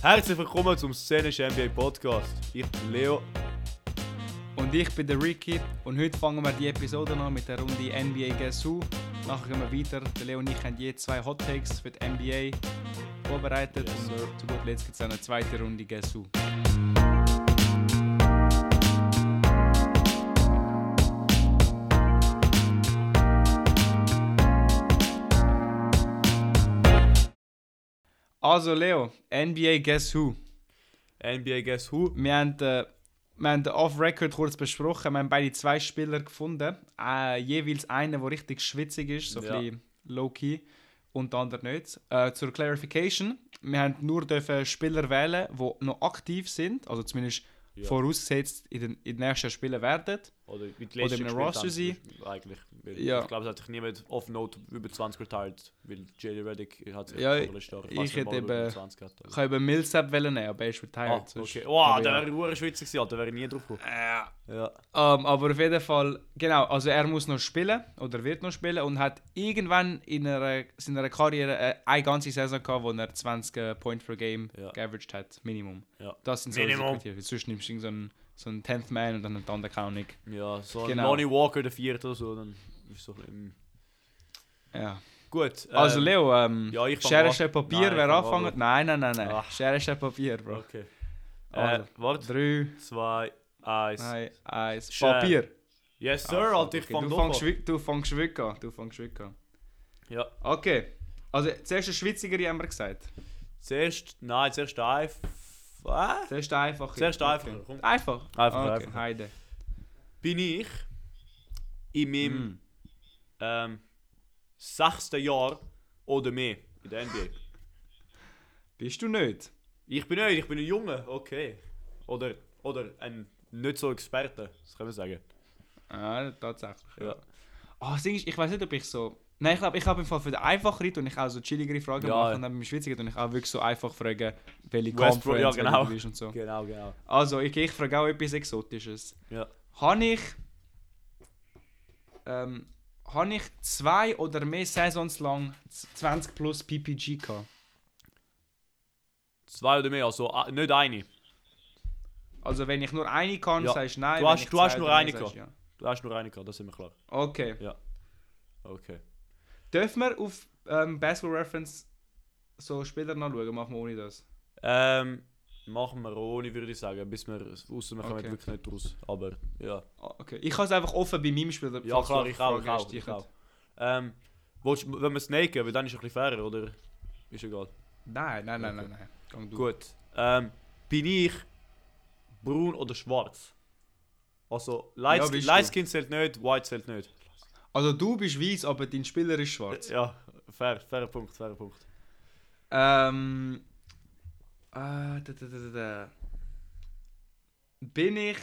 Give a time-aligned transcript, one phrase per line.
[0.00, 2.30] Herzlich willkommen zum Szenisch NBA Podcast.
[2.52, 3.20] Ich bin Leo.
[4.54, 7.74] Und ich bin der Ricky und heute fangen wir die Episode an mit der Runde
[7.74, 8.78] NBA Guess Who.
[9.26, 10.00] Nachher gehen wir weiter.
[10.00, 12.56] Der Leo und ich haben je zwei Hot Takes für die NBA
[13.28, 16.24] vorbereitet Yes, und zu guter Letzt gibt es eine zweite Runde Guess Who.
[28.50, 30.34] Also Leo, NBA Guess Who.
[31.22, 32.12] NBA Guess Who.
[32.16, 32.84] Wir haben, äh,
[33.36, 35.12] wir haben Off-Record kurz besprochen.
[35.12, 36.74] Wir haben beide zwei Spieler gefunden.
[36.98, 39.58] Äh, jeweils einen, der richtig schwitzig ist, so Ja.
[39.58, 40.60] ein bisschen low-key.
[41.12, 42.00] Und der andere nicht.
[42.08, 47.42] Äh, zur Clarification: Wir haben nur dürfen Spieler wählen, die noch aktiv sind, also zumindest
[47.74, 47.86] Ja.
[47.86, 50.20] vorausgesetzt in den, in den nächsten Spielen werden.
[50.48, 51.96] Oder wie die Oder letzten im gespielt Roster sein.
[52.24, 52.58] Eigentlich.
[52.96, 53.20] Ja.
[53.20, 57.08] Ich glaube, es hat sich niemand auf Note über 20 retired, weil JD Reddick hat
[57.10, 59.12] sich Ja, ich nicht hätte eben- 20 hat.
[59.28, 61.28] Ich habe eben Millsap wählen nehmen, aber er ist Ah, retired.
[61.28, 61.66] sonst- okay.
[61.66, 62.04] Wow, ja.
[62.04, 63.08] wäre hure schwitzig gewesen.
[63.10, 63.80] Da wäre ich nie drauf gekommen.
[63.86, 64.32] Ja.
[64.48, 64.66] Ja.
[64.94, 68.82] Ähm, aber auf jeden Fall, genau, also er muss noch spielen oder wird noch spielen
[68.82, 73.54] und hat irgendwann in einer, seiner Karriere äh, eine ganze Saison gehabt, wo er 20
[73.58, 74.70] äh, Points per Game Ja.
[74.70, 75.82] geaveraged hat, Minimum.
[75.98, 76.16] Ja.
[76.24, 76.98] Das sind so Minimum.
[77.18, 80.16] Sonst nimmst du so einen, so einen 10th Man und dann kann auch nicht.
[80.26, 81.10] Ja, so ein Genau.
[81.10, 82.54] Lonnie Walker, der vierte oder so, dann
[82.94, 83.52] ist so ein
[84.72, 85.00] Ja.
[85.28, 85.68] Gut.
[85.72, 87.32] Also ähm, Leo, ähm, ja, Schere.
[87.32, 88.56] Stein, Papier, Nein, wer anfängt?
[88.56, 89.28] Nein, nein, nein, nein.
[89.32, 89.50] Ach.
[89.50, 90.58] Schere, Stein, Papier, Bro.
[90.58, 90.84] Okay.
[91.50, 92.26] Also, Äh, warte.
[92.32, 94.00] 3, Zwei, eins.
[94.00, 95.12] 2, 1, Schere.
[95.14, 95.48] Papier.
[95.98, 96.92] Yes, Sir, Ah, Alter, ich okay.
[96.92, 97.64] fang du doch fängst, an.
[97.64, 98.56] du fängst wirklich an.
[98.60, 99.34] Du fängst wirklich an.
[100.08, 100.24] Ja.
[100.42, 100.86] Okay.
[101.32, 103.02] Also, zuerst eine Schwitzigere haben wir gesagt.
[103.60, 105.28] Zuerst, nein, zuerst einfach.
[105.82, 106.28] Was?
[106.28, 106.94] Zuerst einfach.
[106.94, 107.82] Zuerst einfacher, komm.
[107.82, 108.26] Einfach?
[108.36, 108.70] Einfach, okay.
[108.74, 108.94] einfach.
[108.94, 109.30] Heide.
[110.20, 110.66] Bin ich
[111.92, 112.60] in meinem Mm.
[113.40, 113.80] ähm,
[114.56, 115.60] sechsten Jahr
[116.06, 117.28] oder mehr in der NBA?
[118.76, 119.50] Bist du nicht?
[119.86, 121.58] Ich bin nicht, ich bin ein Junge, okay.
[122.06, 125.20] Oder, oder ein nicht so Experte, das können wir sagen.
[125.88, 126.96] Ah, tatsächlich.
[127.00, 127.16] Ja.
[127.80, 129.18] Ah, ist, ich weiß nicht, ob ich so.
[129.40, 131.80] Nein, ich glaube, ich habe im Fall für den einfacheren und ich auch so chilligere
[131.80, 132.14] Fragen Ja.
[132.16, 134.32] machen und dann beim Schwitzigen und ich auch wirklich so einfach fragen,
[134.64, 135.84] welche Westbrook, Conference ja, genau.
[135.84, 136.32] du bist und so.
[136.32, 136.92] Genau, genau.
[137.06, 139.14] Also, ich, ich frage auch etwas Exotisches.
[139.30, 139.46] Ja.
[139.74, 140.20] Habe ich.
[142.26, 142.66] Ähm,
[143.06, 145.54] habe ich zwei oder mehr Saisons lang
[145.94, 147.46] 20 plus PPG gehabt?
[149.46, 151.04] Zwei oder mehr, also nicht eine.
[152.42, 153.72] Also, wenn ich nur eine kann, Ja.
[153.72, 154.20] sagst du nein.
[154.20, 155.36] Du hast- du hast nur eine gehabt.
[155.78, 156.90] Du hast nur eine gehabt, das ist mir klar.
[157.60, 157.74] Ja.
[158.64, 158.98] Okay.
[159.72, 161.86] Dürfen wir auf ähm, Basketball Reference
[162.58, 163.54] so Spieler nachschauen?
[163.54, 164.24] Machen wir ohne das.
[164.62, 165.22] Ähm,
[165.66, 167.40] machen wir ohne, würde ich sagen, bis wir,
[167.70, 168.30] außer wir kommen Okay.
[168.30, 168.96] wirklich nicht raus.
[169.06, 169.82] Aber, ja.
[170.00, 170.36] Ah, okay.
[170.42, 171.84] Ich habe es einfach offen bei meinem Spieler.
[171.84, 173.28] Ja, klar, ich auch, ich auch, ich auch.
[173.76, 174.12] Ähm,
[174.62, 176.70] willst, wenn wir snaken, weil dann ist es ein bisschen fairer, oder?
[177.30, 177.68] Ist egal.
[178.06, 178.88] Nein, nein, nein, Okay.
[178.88, 179.50] nein, nein.
[179.50, 179.86] Gut.
[180.16, 180.50] Ähm,
[180.88, 181.32] bin ich
[182.42, 183.54] braun oder schwarz?
[184.50, 185.66] Also, Light, Ja, Light.
[185.66, 187.14] Skin zählt nicht, White zählt nicht.
[187.78, 189.88] Also du bist weiß, aber dein Spieler ist schwarz.
[189.88, 190.12] Ja,
[190.50, 191.86] fair, fairer Punkt, fairer Punkt.
[192.72, 193.60] Ähm.
[194.72, 196.10] Äh, da, da, da, da, da.
[197.78, 198.38] Bin ich.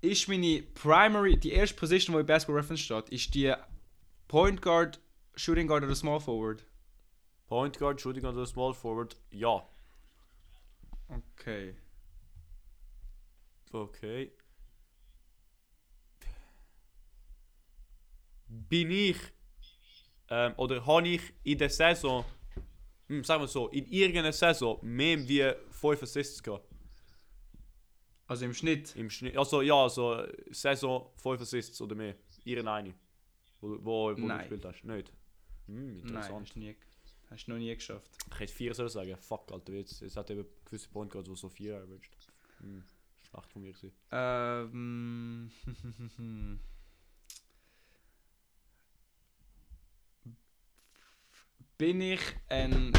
[0.00, 3.54] Ist meine Primary, die erste Position, die in Basketball Reference steht, ist die
[4.26, 4.98] Point Guard,
[5.36, 6.64] Shooting Guard oder Small Forward?
[7.46, 9.64] Point Guard, Shooting oder Small Forward, ja.
[11.08, 11.76] Okay.
[13.70, 14.32] Okay.
[18.68, 19.16] Bin ich
[20.28, 22.24] ähm, oder habe ich in der Saison,
[23.06, 26.66] hm, sagen wir so, in irgendeiner Saison mehr wie 5 Assists gehabt?
[28.26, 28.94] Also im Schnitt.
[28.96, 32.14] Im Schnitt, also ja, also Saison 5 Assists oder mehr.
[32.44, 32.94] Irgendeine.
[33.60, 34.38] Wo, wo, wo du Nein.
[34.40, 34.84] gespielt hast.
[34.84, 35.12] Nicht?
[35.66, 36.46] Hm, Nein, interessant.
[36.46, 36.76] hast du, nie,
[37.30, 38.10] hast du noch nie geschafft.
[38.32, 39.16] Ich hätte 4 sollen sagen.
[39.16, 39.72] Fuck, Alter.
[39.72, 42.16] Jetzt, jetzt hat eben gewisse Point gehabt, wo so 4 averaged.
[42.60, 42.82] Hm,
[43.22, 43.92] schlecht von mir gewesen.
[44.12, 45.50] Ähm.
[51.82, 52.92] Bin ich ein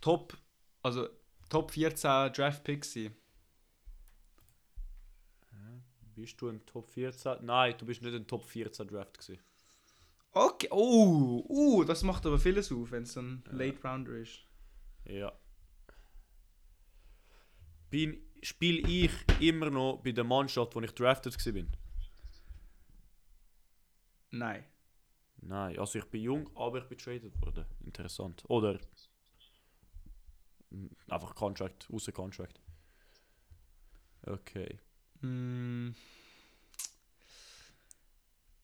[0.00, 0.34] Top,
[0.82, 1.10] also
[1.50, 3.14] Top 14 Draft Pick gewesen?
[6.16, 7.44] Bist du ein Top 14?
[7.44, 9.42] Nein, du bist nicht ein Top 14 Draft gewesen.
[10.32, 14.38] Okay, oh, uh, das macht aber vieles auf, wenn es ein Late Rounder ist.
[15.04, 15.30] Ja.
[17.90, 21.64] Bin, spiele ich immer noch bei der Mannschaft, wo ich drafted war?
[24.30, 24.64] Nein.
[25.46, 27.66] Nein, also ich bin jung, aber ich bin traded worden.
[27.84, 28.42] Interessant.
[28.48, 28.80] Oder
[30.70, 32.60] mm, einfach Contract, außer Contract.
[34.26, 34.78] Okay.
[35.20, 35.94] Hm.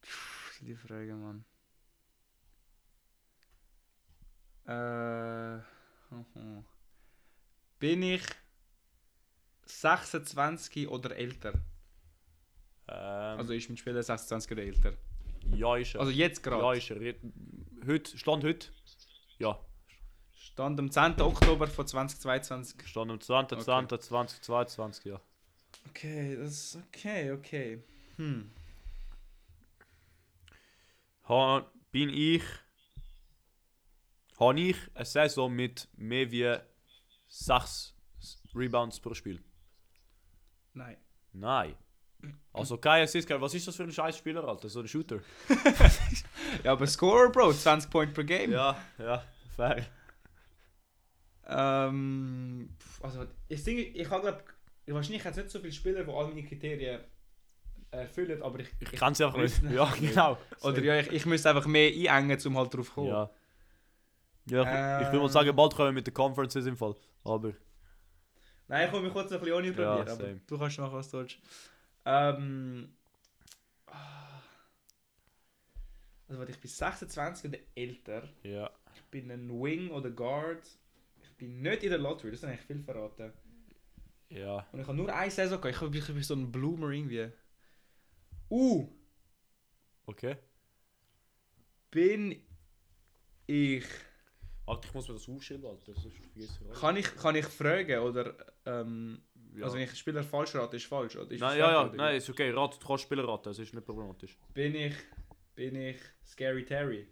[0.00, 1.44] Puh, die Frage, Mann.
[4.66, 5.56] Äh.
[6.14, 6.64] mhm.
[7.78, 8.22] Bin ich
[9.66, 11.52] 26 oder älter?
[12.88, 14.96] Ähm, Also ist mein Spieler 26 oder älter?
[15.52, 16.00] Ja, ist er.
[16.00, 16.62] Also jetzt gerade.
[16.62, 17.14] ja, ist er.
[17.86, 18.68] Heute, Stand heute?
[19.38, 19.58] Ja.
[20.32, 21.20] Stand am 10.
[21.20, 22.86] Oktober von 2022.
[22.86, 25.20] Stand am 20.10.2022, ja.
[25.88, 27.82] Okay, das ist okay, okay.
[28.16, 28.50] Hm.
[31.28, 32.42] Ha, bin ich.
[34.38, 36.56] Habe ich eine Saison mit mehr wie
[37.28, 37.94] 6
[38.54, 39.42] Rebounds pro Spiel?
[40.72, 40.96] Nein.
[41.32, 41.74] Nein.
[42.52, 44.68] Also kein Assist, kein- was ist das für ein scheiß Spieler, Alter?
[44.68, 45.20] So ein Shooter.
[46.64, 48.50] Ja, aber Scorer, Bro, 20 Point per Game.
[48.52, 49.22] Ja, ja,
[49.56, 49.86] fair.
[51.46, 52.70] Ähm,
[53.02, 54.44] also, ich denke, ich habe glaube,
[54.86, 57.00] wahrscheinlich hat nicht so viele Spieler, die all meine Kriterien
[57.90, 59.62] erfüllen, aber ich, Ich kann es einfach nicht.
[59.70, 60.38] Ja, genau.
[60.62, 63.08] Oder ja, ich, ich müsste einfach mehr einengen, um halt drauf zu kommen.
[63.08, 63.30] Ja.
[64.46, 66.94] Ja, ich, ich würde mal sagen, bald kommen wir mit den Conferences im Fall.
[67.24, 67.52] Aber.
[68.68, 70.40] Nein, ich will mich kurz noch ein bisschen ohne Ja, probieren, aber same.
[70.46, 71.38] du kannst machen, was du willst.
[72.04, 72.94] Ähm,
[73.86, 74.42] ah.
[76.28, 78.28] also, warte, ich bin 26 oder älter.
[78.42, 78.70] Ja.
[78.94, 80.66] Ich bin ein Wing oder Guard.
[81.22, 83.32] Ich bin nicht in der Lottery, das ist eigentlich viel verraten.
[84.28, 84.66] Ja.
[84.72, 85.74] Und ich habe nur eine Saison gehabt.
[85.74, 87.30] Ich bin, ich bin so ein Bloomer irgendwie.
[88.48, 88.88] Uh,
[90.10, 90.36] Okay.
[91.90, 92.42] bin
[93.46, 93.84] ich.
[94.66, 95.94] Alter, ich muss mir das aufschreiben, Alter.
[95.94, 96.80] Sonst vergesse ich alles.
[96.80, 98.00] Kann ich, kann ich fragen?
[98.00, 98.34] Oder.
[98.66, 99.22] Ähm,
[99.56, 99.64] Ja.
[99.64, 101.16] Also, wenn ich Spieler falsch rate, ist falsch.
[101.16, 102.50] Oder ist Nein, ja, ja, nein, ist okay.
[102.50, 104.36] Rat, du kannst Spieler raten, es ist nicht problematisch.
[104.54, 104.94] Bin ich.
[105.54, 107.06] Bin ich Scary Terry?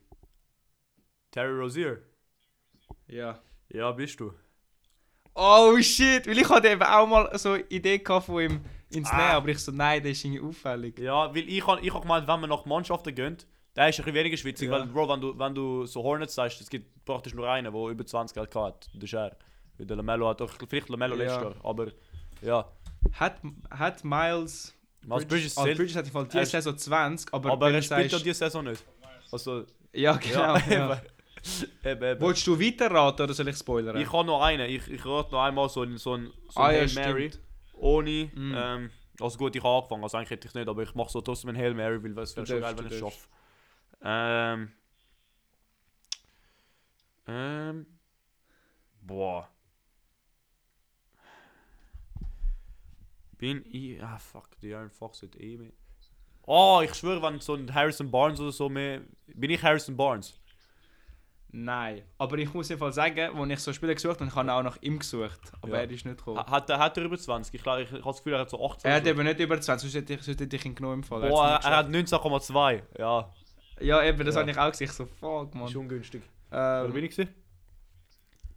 [1.30, 2.00] Terry Rozier.
[3.06, 3.38] Ja.
[3.70, 4.32] Ja, bist du.
[5.34, 6.26] Oh shit!
[6.26, 8.60] Weil ich hatte eben auch mal so eine Idee gehabt von ihm
[8.90, 9.16] ins Ah.
[9.16, 10.98] Nehmen, aber ich so, nein, das ist irgendwie auffällig.
[10.98, 13.46] Ja, weil ich habe ich hab gemeint, wenn man nach Mannschaften geht,
[13.76, 14.78] der ist ein bisschen weniger schwitzig, Ja.
[14.78, 17.90] weil, Bro, wenn du, wenn du so Hornets sagst, es gibt praktisch nur einen, der
[17.90, 18.88] über 20 Geld hat.
[18.94, 19.36] Das ist er.
[19.76, 21.22] Weil der Lamello hat vielleicht Lamello Ja.
[21.22, 21.92] letztes Jahr, aber
[22.42, 22.66] ja.
[23.12, 23.40] Hat,
[23.70, 24.74] hat Miles.
[25.02, 28.12] Miles Bridges ah, zählt, Bridges hat im Fall diese Saison 20, aber, aber er spielt
[28.12, 28.84] ja diese Saison nicht.
[29.32, 30.56] Also, Ja, genau.
[30.56, 31.00] ja, Ja,
[31.92, 32.02] eben.
[32.02, 32.20] eben.
[32.20, 33.96] Wolltest du weiterraten oder soll ich spoilern?
[33.96, 36.72] Ich habe noch einen, ich, ich rate noch einmal so ein, so ein, so Ah,
[36.72, 37.28] ja, Hail Mary.
[37.30, 37.44] stimmt.
[37.74, 38.54] Ohne, Mm.
[38.56, 41.20] ähm, also gut, ich habe angefangen, also eigentlich hätte ich nicht, aber ich mache so
[41.20, 43.28] trotzdem ein Hail Mary, weil es wäre schon geil, wenn ich es schaffe.
[44.02, 44.72] Ähm.
[47.26, 47.86] Ähm.
[49.02, 49.48] Boah.
[53.38, 54.02] Bin ich.
[54.02, 55.72] Ah, fuck, die Aaron Fox hat eh mehr.
[56.42, 59.02] Oh, ich schwöre, wenn so ein Harrison Barnes oder so mehr.
[59.26, 60.38] Bin ich Harrison Barnes?
[61.50, 62.02] Nein.
[62.18, 64.62] Aber ich muss im Fall sagen, als ich so Spieler gesucht habe, ich habe auch
[64.62, 65.40] nach ihm gesucht.
[65.62, 65.82] Aber Ja.
[65.82, 66.38] er ist nicht gekommen.
[66.38, 67.54] Ha- Hat, er- hat er über 20?
[67.54, 68.90] Ich, ich, ich habe das Gefühl, er hat so 18.
[68.90, 70.94] er hat oder eben nicht über 20, sonst hätte ich, sonst hätte ich ihn genommen
[70.96, 71.22] im Fall.
[71.22, 71.28] so.
[71.28, 72.82] Boah, er, er hat 19,2.
[72.98, 73.32] Ja.
[73.80, 74.40] Ja, eben, das Ja.
[74.42, 74.86] habe ich auch gesehen.
[74.88, 75.76] Ich so, fuck, ist man.
[75.76, 76.22] ungünstig.
[76.50, 77.12] Wer Ähm, bin ich?
[77.12, 77.34] gewesen?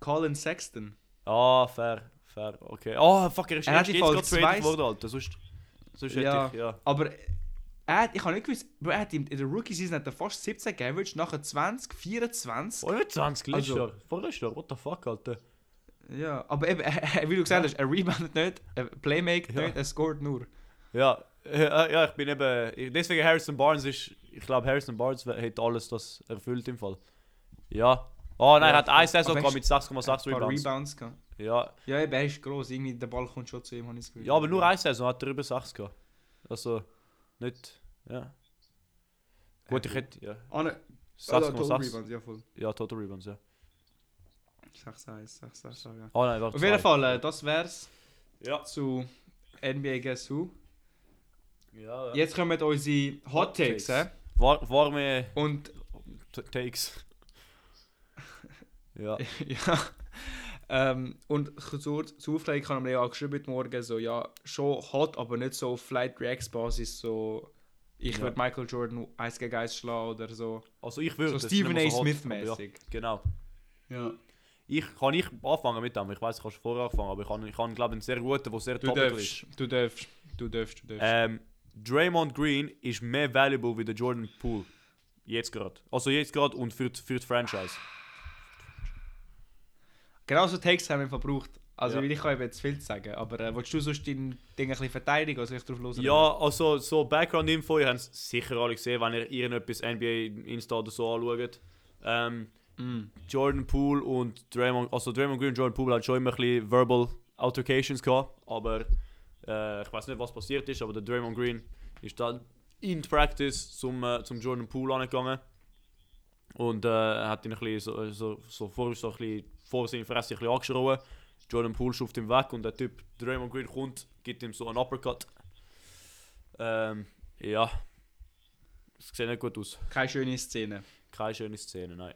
[0.01, 0.95] Colin Sexton.
[1.25, 2.95] Ah, fair, fair, okay.
[2.99, 5.07] Oh, fuck, er ist Er hat jetzt gerade traded worden, Alter.
[5.09, 5.31] Sonst,
[5.93, 6.47] sonst hätte Ja.
[6.47, 6.79] ich, ja.
[6.85, 7.09] Aber
[7.85, 10.41] er hat, ich habe nicht gewusst, Bro, er hat in der Rookie-Season hat er fast
[10.43, 12.79] 17 Average, nachher 20, 24.
[12.89, 13.91] Vor 20 letztes Also- Jahr.
[14.07, 15.37] Vor letztes Jahr, what the fuck, Alter.
[16.09, 16.81] Ja, aber eben,
[17.29, 19.61] wie du gesagt hast, er reboundet nicht, er playmaket Ja.
[19.61, 20.45] nicht, er scored nur.
[20.93, 22.93] Ja, ja, ich bin eben.
[22.93, 24.11] Deswegen Harrison Barnes ist.
[24.31, 26.97] Ich glaube, Harrison Barnes hat alles das erfüllt im Fall.
[27.69, 28.07] Ja.
[28.37, 30.65] Oh nein, Ja, er hat eine Saison mit 6,6 Ein paar Rebounds.
[30.65, 31.15] Rebounds gehabt.
[31.41, 31.73] Ja.
[31.85, 34.13] Ja, eben, er ist gross, irgendwie der Ball kommt schon zu ihm, habe ich das
[34.13, 34.27] Gefühl.
[34.27, 35.95] ja, aber nur eine Saison hat er über 6 gehabt.
[36.49, 36.83] Also,
[37.39, 37.81] nicht.
[38.09, 38.33] Ja.
[39.67, 40.23] Gut, ich hätte.
[40.25, 40.35] Ja.
[40.49, 40.71] Ah, ne,
[41.29, 41.85] ah, Total 6,6.
[41.85, 42.43] Rebounds, ja voll.
[42.55, 43.37] Ja, Total Rebounds, ja.
[44.73, 46.09] 6, 1, 6, 6, ja.
[46.13, 46.55] Oh nein, warte.
[46.55, 46.79] Auf jeden.
[46.79, 47.89] Fall, äh, das wär's
[48.39, 48.63] Ja.
[48.63, 49.05] zu
[49.61, 50.49] NBA Guess Who.
[51.73, 52.07] ja.
[52.07, 52.15] ja.
[52.15, 54.11] Jetzt kommen unsere Hot Takes, Takes.
[54.11, 54.11] hä?
[54.35, 55.71] War, warme Und
[56.51, 57.03] Takes.
[58.95, 59.17] ja.
[59.45, 59.79] ja.
[60.73, 61.51] Ähm, und
[61.81, 65.17] zur, zur Aufklärung habe ich mir ja auch geschrieben heute Morgen, so, ja, schon hot,
[65.17, 67.51] aber nicht so auf Flight Reacts Basis, so,
[67.97, 68.21] ich Ja.
[68.23, 70.61] würde Michael Jordan 1 gegen 1 schlagen oder so.
[70.81, 71.31] Also ich würde.
[71.31, 71.81] So es, nicht Stephen A.
[71.83, 72.55] hot, Smith aber ja.
[72.89, 73.21] Genau.
[73.89, 74.13] Ja.
[74.67, 76.09] Ich kann ich anfangen mit dem.
[76.11, 78.01] Ich weiß, ich kann schon vorher anfangen, aber ich habe, ich habe glaube ich, einen
[78.01, 79.43] sehr guten, der sehr Du topical ist.
[79.43, 81.03] darfst, du darfst, du darfst, du darfst.
[81.05, 81.39] Ähm,
[81.75, 84.63] Draymond Green ist mehr valuable wie der Jordan Poole.
[85.25, 85.75] Jetzt gerade.
[85.91, 87.75] Also jetzt gerade und für, für die Franchise.
[90.27, 91.51] Genau so Takes haben wir verbraucht.
[91.77, 92.03] Also Ja.
[92.03, 94.69] ich kann eben jetzt viel zu sagen, aber äh, willst du sonst dein Ding ein
[94.69, 95.97] bisschen verteidigen, soll ich drauf los?
[95.99, 100.75] Ja, also so Background-Info, ihr habt es sicher alle gesehen, wenn ihr irgendetwas NBA Insta
[100.75, 101.59] oder so anschaut.
[102.03, 102.47] Ähm,
[102.77, 103.11] Mm.
[103.27, 106.71] Jordan Poole und Draymond, also Draymond Green und Jordan Poole hat schon immer ein bisschen
[106.71, 108.85] verbal Altercations gehabt, aber
[109.45, 111.61] äh, ich weiß nicht, was passiert ist, aber der Draymond Green
[112.01, 112.39] ist dann
[112.79, 115.37] in Practice zum, äh, zum Jordan Poole angegangen
[116.55, 120.05] und äh, hat ihn ein bisschen so, so, so vor, so ein bisschen vor seine
[120.05, 120.97] Fresse ein bisschen angeschrien.
[121.49, 124.77] Jordan Poole schuft ihm weg und der Typ Draymond Green kommt, gibt ihm so einen
[124.77, 125.25] Uppercut.
[126.59, 127.05] Ähm,
[127.39, 127.69] ja.
[128.99, 129.79] Es sieht nicht gut aus.
[129.89, 130.83] Keine schöne Szene.
[131.11, 132.13] Keine schöne Szene, nein.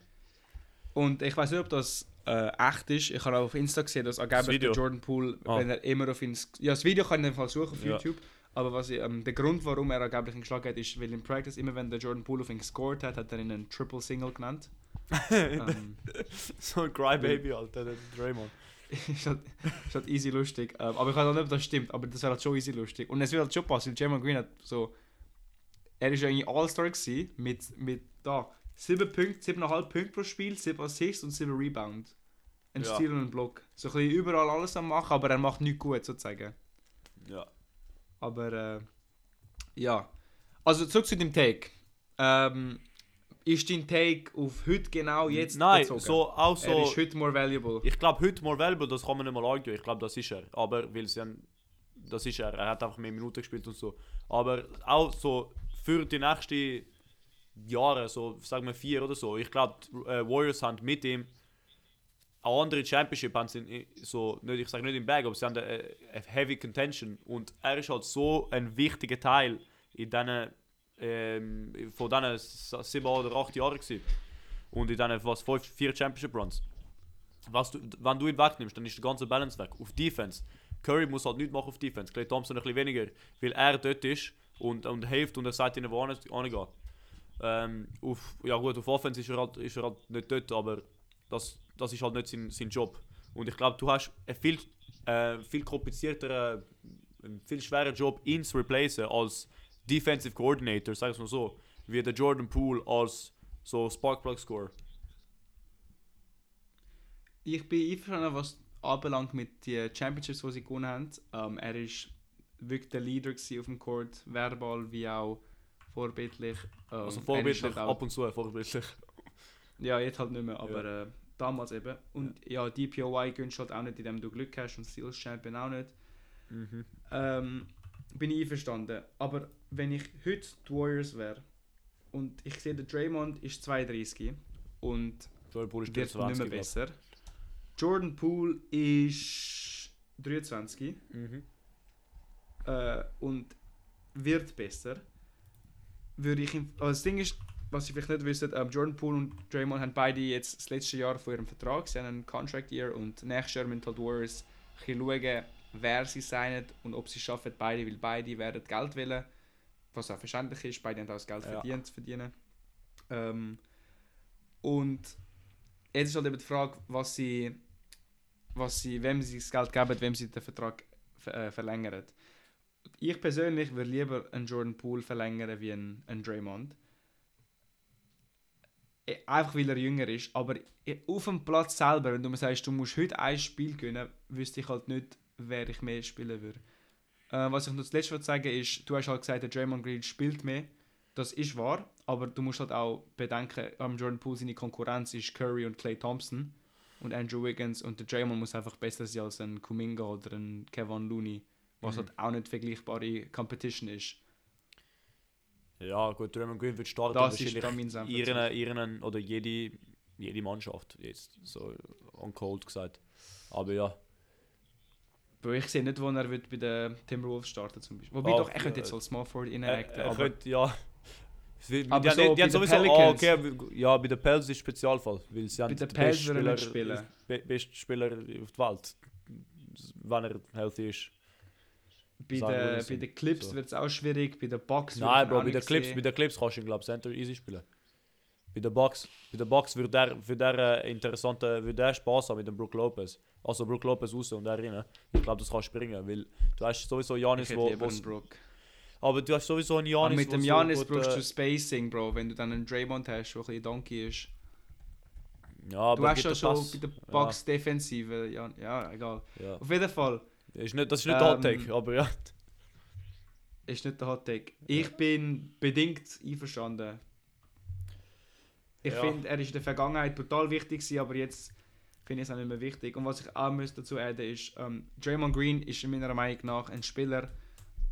[0.93, 3.09] Und ich weiß nicht, ob das äh, echt ist.
[3.11, 5.57] Ich habe auch auf Insta gesehen, dass angeblich der Jordan Poole, Ah.
[5.57, 6.37] wenn er immer auf ihn...
[6.59, 7.91] Ja, das Video kann ich in dem Fall suchen auf Ja.
[7.93, 8.17] YouTube.
[8.53, 11.23] Aber was ich, ähm, der Grund, warum er angeblich ihn geschlagen hat, ist, weil im
[11.23, 14.01] Practice, immer wenn der Jordan Poole auf ihn gescored hat, hat er ihn einen Triple
[14.01, 14.69] Single genannt.
[15.31, 15.95] ähm,
[16.59, 18.51] so ein Crybaby, Alter, der Draymond.
[19.07, 19.39] ist, halt,
[19.87, 20.75] ist halt easy lustig.
[20.79, 22.71] Ähm, aber ich weiß auch nicht, ob das stimmt, aber das wäre halt schon easy
[22.71, 23.09] lustig.
[23.09, 24.93] Und es wird halt schon passen, weil Jamal Green hat so.
[25.99, 30.57] Er ist ja eigentlich All-Star gewesen, mit, mit da 7 Punkte, 7,5 Punkte pro Spiel,
[30.57, 32.15] 7 Assists und 7 Rebounds.
[32.73, 32.93] Ein Ja.
[32.93, 33.61] Steal und ein Block.
[33.75, 36.53] So ein bisschen überall alles am machen, aber er macht nichts gut sozusagen.
[37.27, 37.45] Ja.
[38.19, 38.79] Aber äh,
[39.75, 40.09] ja.
[40.65, 41.69] Also zurück zu dem Take.
[42.17, 42.79] Ähm,
[43.45, 45.99] ist dein Take auf heute genau jetzt Nein, bezogen?
[45.99, 46.83] so, auch Er so.
[46.83, 47.79] ist heute more valuable.
[47.83, 49.77] Ich glaube, heute more valuable, das kann man nicht mal argumentieren.
[49.77, 50.43] Ich glaube, das ist er.
[50.53, 51.41] Aber, weil sie haben,
[51.95, 52.53] das ist er.
[52.55, 53.95] Er hat einfach mehr Minuten gespielt und so.
[54.29, 56.85] Aber auch so für die nächsten
[57.67, 59.75] Jahre, so sagen wir vier oder so, ich glaube,
[60.07, 61.25] äh, Warriors haben mit ihm
[62.41, 65.45] eine andere Championship, haben sie in- so, nicht, ich sage nicht im Bag, aber sie
[65.45, 67.17] haben eine, eine heavy contention.
[67.25, 69.59] Und er ist halt so ein wichtiger Teil
[69.93, 70.49] in diesen,
[70.99, 74.01] ähm, von diesen sieben oder acht Jahren gewesen.
[74.71, 76.61] Und in diesen, was, fünf, vier Championship Runs
[77.51, 79.69] was du, wenn du ihn wegnimmst, dann ist der ganze Balance weg.
[79.79, 80.43] Auf Defense.
[80.81, 82.11] Curry muss halt nichts machen auf Defense.
[82.13, 83.07] Clay Thompson ein bisschen weniger,
[83.41, 86.67] weil er dort ist und, und hilft und er sagt ihnen, wo hingehen.
[87.41, 90.81] Ähm, auf, ja gut, auf Offense ist er halt, ist er halt nicht dort, aber
[91.29, 92.99] das, das ist halt nicht sein, sein Job.
[93.33, 94.57] Und ich glaube, du hast einen viel,
[95.05, 96.63] äh, viel komplizierteren,
[97.23, 99.49] einen viel schwereren Job, ihn zu replacen als
[99.89, 104.71] Defensive Coordinator, sag ich mal so, wie der Jordan Poole als so Sparkplug Scorer.
[107.43, 111.09] Ich bin einverstanden, was anbelangt mit den Championships, die sie gewonnen haben.
[111.33, 112.09] Ähm, er ist
[112.59, 115.39] wirklich der Leader auf dem Court, verbal wie auch
[115.93, 116.57] vorbildlich.
[116.91, 118.83] Ähm, Also vorbildlich, halt auch- ab und zu vorbildlich.
[119.79, 121.97] Ja, jetzt halt nicht mehr, aber äh, damals eben.
[122.13, 125.69] Und ja, DPOY gönnst halt auch nicht, indem du Glück hast und Steals Champion auch
[125.69, 125.89] nicht.
[126.49, 126.85] Mhm.
[127.11, 127.67] Ähm,
[128.13, 129.03] bin ich einverstanden.
[129.19, 131.41] Aber wenn ich heute die Warriors wäre
[132.11, 134.33] und ich sehe, der Draymond ist 32
[134.79, 136.87] und Jordan Poole ist wird 20, nicht mehr besser.
[137.77, 141.43] Jordan Poole ist 23 Mhm.
[142.65, 143.55] äh, und
[144.13, 145.01] wird besser.
[146.17, 147.37] Würde ich also das Ding ist,
[147.71, 150.97] was ich vielleicht nicht wisst, ähm, Jordan Poole und Draymond haben beide jetzt das letzte
[150.97, 154.01] Jahr von ihrem Vertrag, sie haben einen Contract Year und nächstes Jahr müssen halt die
[154.01, 154.45] Warriors
[154.85, 159.25] schauen, wer sie signen und ob sie es schaffen, beide, weil beide werden Geld wollen,
[159.95, 161.51] was auch verständlich ist, beide haben auch das Geld Ja.
[161.51, 162.33] verdient, verdienen.
[163.09, 163.57] Ähm,
[164.61, 165.01] und
[165.93, 167.55] jetzt ist halt eben die Frage, was sie,
[168.53, 170.83] was sie, wem sie das Geld geben, wem sie den Vertrag
[171.17, 172.03] ver äh, verlängern.
[172.99, 176.75] Ich persönlich würde lieber einen Jordan Poole verlängern wie einen, einen Draymond.
[179.07, 182.37] Eh, Einfach weil er jünger ist, aber eh, auf dem Platz selber, wenn du mir
[182.37, 186.41] sagst, du musst heute ein Spiel gewinnen, wüsste ich halt nicht, wer ich mehr spielen
[186.41, 186.59] würde.
[187.35, 189.83] Äh, was ich noch das letzte würde sagen ist, du hast halt gesagt, der Draymond
[189.83, 190.63] Green spielt mehr.
[191.15, 195.33] Das ist wahr, aber du musst halt auch bedenken, am Jordan Poole seine Konkurrenz ist
[195.33, 196.53] Curry und Clay Thompson
[196.99, 200.65] und Andrew Wiggins und der Draymond muss einfach besser sein als ein Kuminga oder ein
[200.71, 201.41] Kevin Looney,
[201.81, 201.99] was Mhm.
[201.99, 204.17] halt auch nicht vergleichbare Competition ist.
[205.79, 207.15] Ja, gut, Draymond Green wird starten.
[207.15, 209.77] Das ist wahrscheinlich dann ihren, ihren, oder jede,
[210.17, 211.73] jede Mannschaft, jetzt so
[212.13, 212.99] on cold gesagt.
[213.51, 213.93] Aber ja.
[215.45, 218.17] Bro, ich sehe nicht, wo er wird bei den Timberwolves starten zum Beispiel.
[218.17, 220.75] Wobei Ah, doch, er könnte jetzt als Small Forward Er, interacten, er könnte, ja.
[221.89, 222.79] Aber die, so die, die haben sowieso, ah,
[223.13, 226.23] Pelicans- okay, ja, bei den Pels ist Spezialfall, weil sie Bei haben den er nicht
[226.23, 227.07] Spieler, spielen.
[227.27, 228.05] be besten Spieler
[228.41, 228.95] auf der Welt,
[230.03, 231.11] wenn er healthy ist.
[232.27, 232.99] bei, Williamson.
[232.99, 233.55] bei den Clips So.
[233.55, 236.39] wird es auch schwierig, bei den Bucks Nein, Bro, bei den Clips, bei den Clips
[236.39, 237.61] kannst du ihn, glaube ich, Center easy spielen.
[238.55, 242.29] Bei den Bucks, bei den Bucks würde der, würde der äh, interessante, würde der Spaß
[242.29, 243.19] haben mit dem Brook Lopez.
[243.43, 244.83] Also Brook Lopez raus und der rein.
[245.13, 246.25] Ich glaube, das kann springen, weil
[246.57, 248.23] du hast sowieso Ich Janis, hätte wo, wo Brook.
[249.01, 252.15] aber du hast sowieso einen Aber Janis, mit dem Janis so brauchst du Spacing, Bro.
[252.15, 254.29] Wenn du dann einen Draymond hast, der ein bisschen donkey ist.
[255.69, 256.71] Ja, aber Du hast ja schon Pass.
[256.71, 258.27] bei den Bucks Defensive.
[258.27, 259.21] Ja, ja, egal.
[259.39, 259.55] Ja.
[259.57, 260.21] Auf jeden Fall.
[260.53, 262.09] Ist nicht, das ist nicht der Hot Ähm, Take, aber ja.
[263.65, 264.53] Ist nicht der Hot Take.
[264.67, 266.99] Ich bin bedingt einverstanden.
[268.85, 269.01] Ich Ja.
[269.01, 271.51] finde, er ist in der Vergangenheit brutal wichtig gewesen, aber jetzt
[272.05, 272.95] finde ich es auch nicht mehr wichtig.
[272.95, 276.39] Und was ich auch muss dazu adden ist, ähm, Draymond Green ist in meiner Meinung
[276.43, 277.31] nach ein Spieler,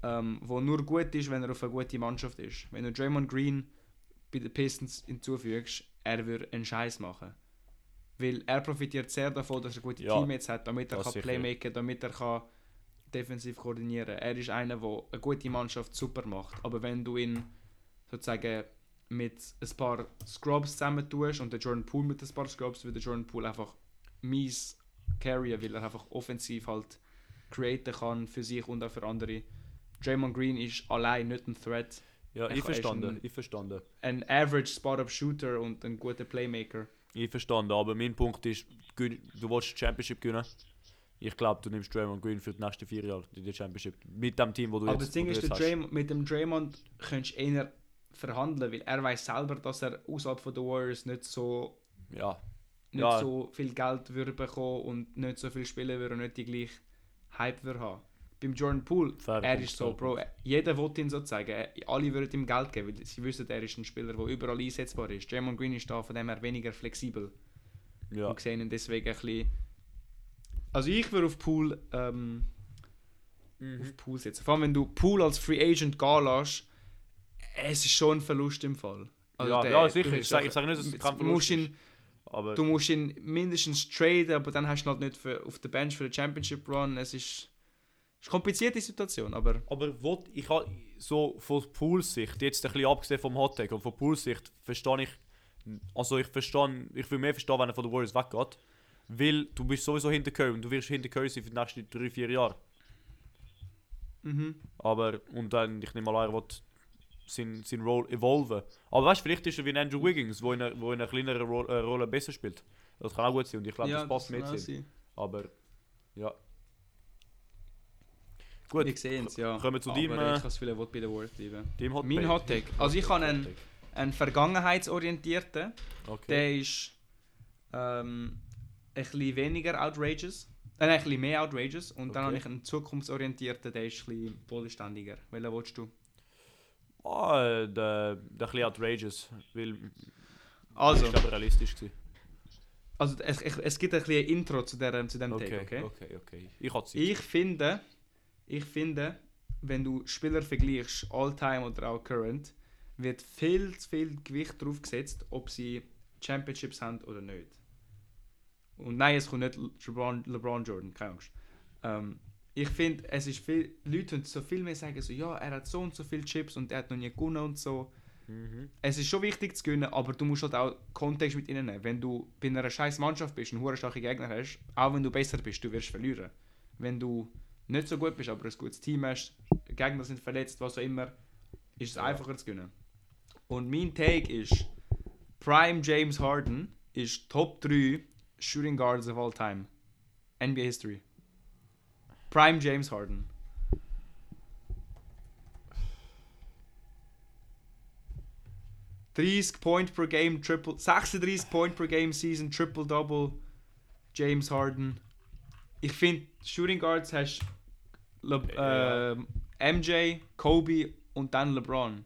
[0.03, 2.71] ähm, der nur gut ist, wenn er auf eine gute Mannschaft ist.
[2.71, 3.67] Wenn du Draymond Green
[4.31, 7.33] bei den Pistons hinzufügst, er würde einen Scheiß machen.
[8.19, 11.23] Weil er profitiert sehr davon, dass er gute Ja, Teammates hat, damit er kann sicher.
[11.23, 12.43] Playmaken, damit er kann
[13.12, 14.17] defensiv koordinieren.
[14.17, 16.63] Er ist einer, der eine gute Mannschaft super macht.
[16.63, 17.43] Aber wenn du ihn
[18.12, 18.63] sozusagen
[19.13, 22.96] mit ein paar Scrubs zusammen tust und der Jordan Poole mit ein paar Scrubs, wird
[22.96, 23.74] der Jordan Poole einfach
[24.22, 24.77] mies
[25.20, 27.00] carryen, weil er einfach offensiv halt
[27.50, 29.43] createn kann für sich und auch für andere.
[30.03, 32.01] Draymond Green ist allein nicht ein Threat.
[32.34, 33.82] Ja, ich er verstanden, ein- ich verstanden.
[34.01, 36.88] Ein average Spot-Up-Shooter und ein guter Playmaker.
[37.13, 38.65] Ich verstanden, aber mein Punkt ist,
[38.96, 39.10] du
[39.50, 40.43] willst die Championship gewinnen.
[41.20, 43.93] Ich glaube, du nimmst Draymond Green für die nächsten vier Jahre in die Championship.
[44.05, 47.36] Mit dem Team, wo du Aber jetzt, das Ding ist, Draymond, mit dem Draymond könntest
[47.38, 47.72] du eher
[48.17, 51.77] verhandeln, weil er weiß selber, dass er außerhalb von den Warriors nicht so.
[52.10, 52.41] Ja,
[52.91, 53.20] nicht Ja.
[53.20, 56.74] so viel Geld würde bekommen und nicht so viel spielen würde und nicht die gleiche
[57.38, 58.01] Hype würde haben.
[58.39, 62.41] Beim Jordan Poole, Fair er ist so, Bro, jeder will ihn sozusagen, er- alle würden
[62.41, 65.32] ihm Geld geben, weil sie wissen, er ist ein Spieler, der überall einsetzbar ist.
[65.32, 67.32] Draymond Green ist da von dem her weniger flexibel.
[68.12, 68.27] ja.
[68.27, 69.50] und sehen ihn deswegen ein bisschen.
[70.72, 72.46] Also ich würde auf Pool ähm,
[73.60, 73.82] Mhm.
[73.82, 74.43] auf Pool setzen.
[74.43, 76.67] Vor allem wenn du Pool als Free Agent gehen lässt,
[77.55, 79.10] es ist schon ein Verlust im Fall.
[79.38, 80.13] Also Ja, der- ja, sicher.
[80.13, 81.75] Ich hast sag- nicht, dass es kein du Verlust musst ihn,
[82.25, 85.60] Aber, Du musst ihn mindestens traden, aber dann hast du ihn halt nicht für, auf
[85.60, 86.98] der Bench für den Championship Run.
[86.98, 90.65] Es ist, ist eine komplizierte Situation, aber aber wo, ich habe
[90.98, 94.51] so von Pools Sicht, jetzt ein bisschen abgesehen vom Hot Take, aber von Pools Sicht
[94.63, 95.10] verstehe ich,
[95.93, 98.57] also ich verstehe, ich will mehr verstehen, wenn er von den Warriors weggeht.
[99.10, 101.81] Weil du bist sowieso hinter Curry und du wirst hinter Curry sein für die nächsten
[101.81, 102.55] 3-4 Jahre.
[104.24, 104.55] mhm.
[104.79, 106.63] Aber, und dann, ich nehme mal an, er wird
[107.33, 108.61] sein, sein Role evolven.
[108.91, 111.09] Aber weißt du, vielleicht ist er wie Andrew Wiggins, wo in einer, wo in einer
[111.09, 112.63] kleineren Ro äh, Rolle besser spielt.
[112.99, 114.85] Das kann auch gut sein und ich glaube, das passt kann mit ihm.
[115.15, 115.45] Aber,
[116.15, 116.33] ja.
[118.69, 119.57] Gut, Wir sehen es, ja.
[119.59, 121.93] kommen wir zu aber deinem, ich er will bei den Warriors bleiben.
[121.93, 122.27] Hot Mein.
[122.27, 122.65] Hot Take.
[122.79, 123.47] Also ich habe einen,
[123.93, 125.73] einen vergangenheitsorientierten.
[126.07, 126.25] Okay.
[126.27, 126.91] Der ist
[127.71, 128.39] ähm,
[128.95, 130.49] ein bisschen weniger outrageous.
[130.79, 131.91] Äh, nein, ein bisschen mehr outrageous.
[131.91, 132.25] Und dann Okay.
[132.25, 135.17] habe ich einen zukunftsorientierten, der ist ein bisschen bodenständiger.
[135.29, 135.91] Welchen willst du?
[137.03, 139.77] Ah, der, der ein bisschen outrageous, weil
[140.75, 141.93] Also, ich glaube realistisch gewesen.
[142.97, 145.61] also es, es, es gibt ein bisschen ein Intro zu, der, zu dem Okay, Take,
[145.61, 145.83] okay?
[145.83, 146.49] okay, okay.
[146.59, 146.97] Ich hatte.
[146.97, 147.81] Ich finde,
[148.47, 149.19] ich finde,
[149.61, 152.53] wenn du Spieler vergleichst, All-Time oder auch Current,
[152.97, 155.83] wird viel zu viel Gewicht darauf gesetzt, ob sie
[156.21, 157.47] Championships haben oder nicht.
[158.77, 161.31] Und nein, es kommt nicht LeBron, LeBron Jordan, keine Angst.
[161.83, 162.19] Ähm,
[162.55, 165.67] ich finde, es ist viel, Leute können so viel mehr sagen, so, ja, er hat
[165.67, 167.91] so und so viele Chips und er hat noch nie gewonnen und so.
[168.27, 168.69] Mhm.
[168.81, 171.83] Es ist schon wichtig zu gewinnen, aber du musst halt auch Kontext mit ihnen nehmen.
[171.83, 175.11] Wenn du bei einer scheiß Mannschaft bist und einen starke Gegner hast, auch wenn du
[175.11, 176.29] besser bist, du wirst verlieren.
[176.77, 177.31] Wenn du
[177.67, 179.35] nicht so gut bist, aber ein gutes Team hast,
[179.75, 181.11] Gegner sind verletzt, was auch immer,
[181.79, 182.03] ist es Ja.
[182.05, 182.71] einfacher zu gewinnen.
[183.47, 184.67] Und mein Take ist,
[185.39, 188.01] Prime James Harden ist Top 3
[188.39, 189.65] Shooting Guards of all time.
[190.39, 191.01] NBA History.
[192.34, 193.26] Prime James Harden.
[199.15, 200.80] ...30 Point per Game, Triple...
[200.80, 203.34] 36 Point per Game Season, Triple-Double,
[204.15, 205.00] James Harden.
[205.82, 207.41] Ich finde, Shooting Guards hast...
[208.24, 209.12] Le Ja.
[209.12, 209.28] ähm,
[209.62, 212.04] um, MJ, Kobe und dann LeBron.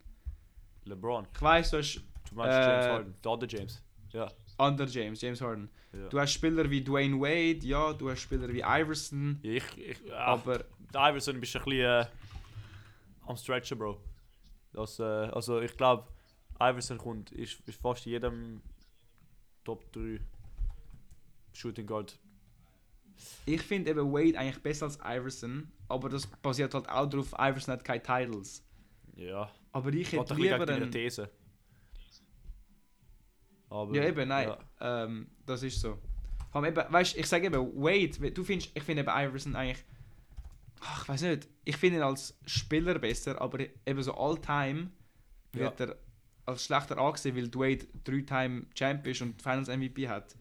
[0.84, 1.26] LeBron.
[1.34, 3.16] Ich weiß, du hast Du meinst Äh, James Harden.
[3.24, 3.82] Der James.
[4.12, 4.32] Ja.
[4.58, 5.70] andere James, James Harden.
[5.94, 6.10] Ja.
[6.10, 10.00] Du hast Spieler wie Dwayne Wade, ja, du hast Spieler wie Iverson, Ja, ich, ich,
[10.06, 12.06] ja, aber der Iverson bist ein bisschen äh,
[13.26, 14.00] am Stretchen, Bro.
[14.74, 16.08] Das, äh, also ich glaube,
[16.60, 18.62] Iverson kommt, ist, ist fast in jedem
[19.64, 20.20] Top 3
[21.54, 22.18] Shooting Guard.
[23.46, 27.74] ich finde eben Wade eigentlich besser als Iverson, aber das basiert halt auch darauf, Iverson
[27.74, 28.64] hat keine Titles.
[29.16, 30.92] Ja, Aber ich hätte lieber einen...
[30.92, 31.30] These.
[33.70, 34.58] Aber, Ja eben, nein, ja.
[34.80, 35.98] Ähm, das ist so.
[36.52, 39.84] Vor allem eben, weißt, ich sage eben, Wade, du findest, ich finde eben Iverson eigentlich,
[40.82, 44.92] ach, ich weiß nicht, ich finde ihn als Spieler besser, aber eben so all-time
[45.54, 45.96] wird er
[46.46, 50.36] als schlechter angesehen, weil Wade drei-time Champ ist und Finals MVP hat.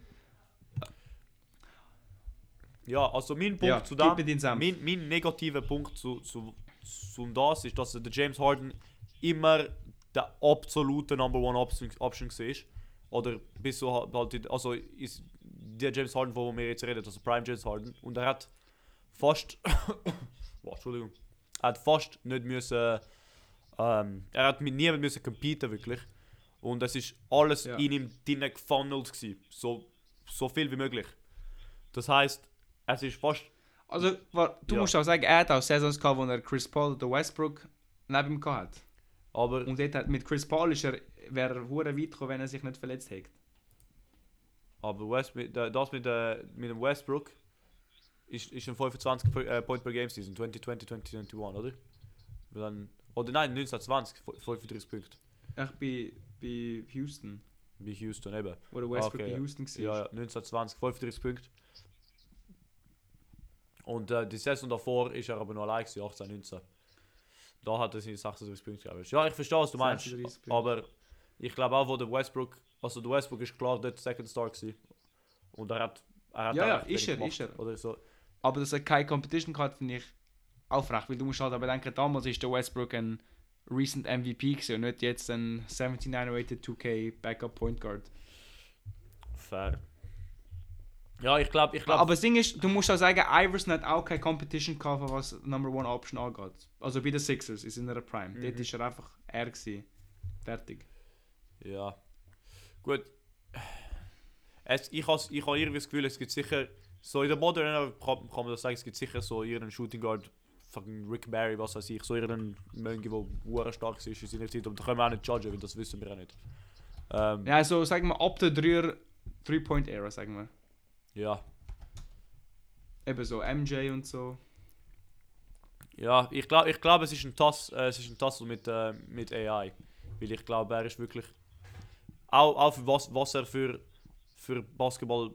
[2.87, 4.15] Ja, also mein Punkt Ja, zu dem,
[4.59, 8.73] mein, mein negativer Punkt zu, zu, zu das ist, dass der James Harden
[9.21, 9.65] immer
[10.15, 12.55] der absolute Number One Option, Option war.
[13.11, 17.45] Oder bis so halt- also ist der James Harden, wo wir jetzt reden, also Prime
[17.47, 17.95] James Harden.
[18.03, 18.49] Und er hat
[19.13, 19.59] fast,
[20.63, 21.11] Boah, Entschuldigung,
[21.63, 22.99] er hat fast nicht müssen,
[23.79, 26.01] ähm, er hat mit niemandem müssen competen wirklich.
[26.61, 27.77] Und es ist alles Ja.
[27.77, 29.85] in ihm drinnen gefunnelt gewesen, so,
[30.29, 31.07] so viel wie möglich.
[31.93, 32.49] Das heißt,
[32.87, 33.45] es ist fast
[33.89, 34.81] Also, du Ja.
[34.81, 37.69] musst auch sagen, er hat auch Saisons gehabt, wo er Chris Paul oder Westbrook
[38.09, 38.83] neben ihm gehabt hat.
[39.33, 40.99] Aber Und dort hat, mit Chris Paul ist er,
[41.31, 43.31] wäre er hure weit gekommen, wenn er sich nicht verletzt hätte.
[44.83, 47.31] Aber West, das mit, äh, mit dem Westbrook
[48.29, 51.73] ist, ist ein 25 per, äh, Point per Game Season, 2020, 2021, oder?
[52.51, 55.19] Weil Dann, oder nein, 1920, 35 Punkte.
[55.57, 57.41] Ich bin bei Houston.
[57.79, 58.57] Bei Houston eben.
[58.71, 59.39] Wo der Westbrook Okay, bei ja.
[59.39, 59.81] Houston war.
[59.81, 61.49] Ja, ja, 1920, 35 Punkte.
[63.85, 66.61] Und äh, die Saison davor ist er aber noch allein, gewesen, 18, 19.
[67.63, 69.11] Da hat er seine 36 Punkte gehabt.
[69.11, 70.05] Ja, ich verstehe, was du meinst.
[70.05, 70.55] 36 Punkte.
[70.55, 70.85] Aber
[71.39, 74.75] ich glaube auch, wo der Westbrook, also der Westbrook ist klar dort Second Star gewesen.
[75.53, 77.59] Und er hat, er hat Ja, ja, ist er, ist er.
[77.59, 77.97] Oder so.
[78.43, 80.05] Aber dass er keine Competition gehabt finde ich
[80.69, 83.21] aufrecht, weil du musst halt aber denken, damals ist der Westbrook ein
[83.71, 88.11] recent MVP gewesen und nicht jetzt ein 79 2K Backup Point Guard.
[89.35, 89.79] Fair.
[91.21, 92.01] Ja, ich glaube, ich glaube.
[92.01, 95.41] Aber das Ding ist, du musst auch sagen, Iverson hat auch keine Competition gehabt, was
[95.45, 96.69] Number One Option angeht.
[96.79, 98.31] Also bei den Sixers ist in der Prime.
[98.31, 98.43] Mhm.
[98.43, 99.85] Dort ist er einfach er gewesen.
[100.45, 100.87] Fertig.
[101.65, 101.97] Ja.
[102.83, 103.05] Gut.
[104.65, 106.67] Es, ich habe ich irgendwie das Gefühl, es gibt sicher,
[107.01, 110.01] so in der modernen kann, kann man das sagen, es gibt sicher so ihren Shooting
[110.01, 110.29] Guard,
[110.71, 114.67] fucking Rick Barry, was weiß ich, so ihren Mönche, der stark ist in seiner Zeit,
[114.67, 116.37] aber da können wir auch nicht judgen, weil das wissen wir auch nicht.
[117.11, 118.95] Ähm, Ja, also sagen wir ab der 3
[119.45, 120.49] Three-Point-Era, sagen wir.
[121.15, 121.41] ja.
[123.09, 124.37] Eben so MJ und so.
[125.97, 128.67] Ja, ich glaube, ich glaub, es ist ein Tass, äh, es ist ein Tassel mit,
[128.67, 129.73] äh, mit AI.
[130.21, 131.25] Weil ich glaube, er ist wirklich.
[132.29, 133.81] Auch, auch was, was er für,
[134.35, 135.35] für Basketball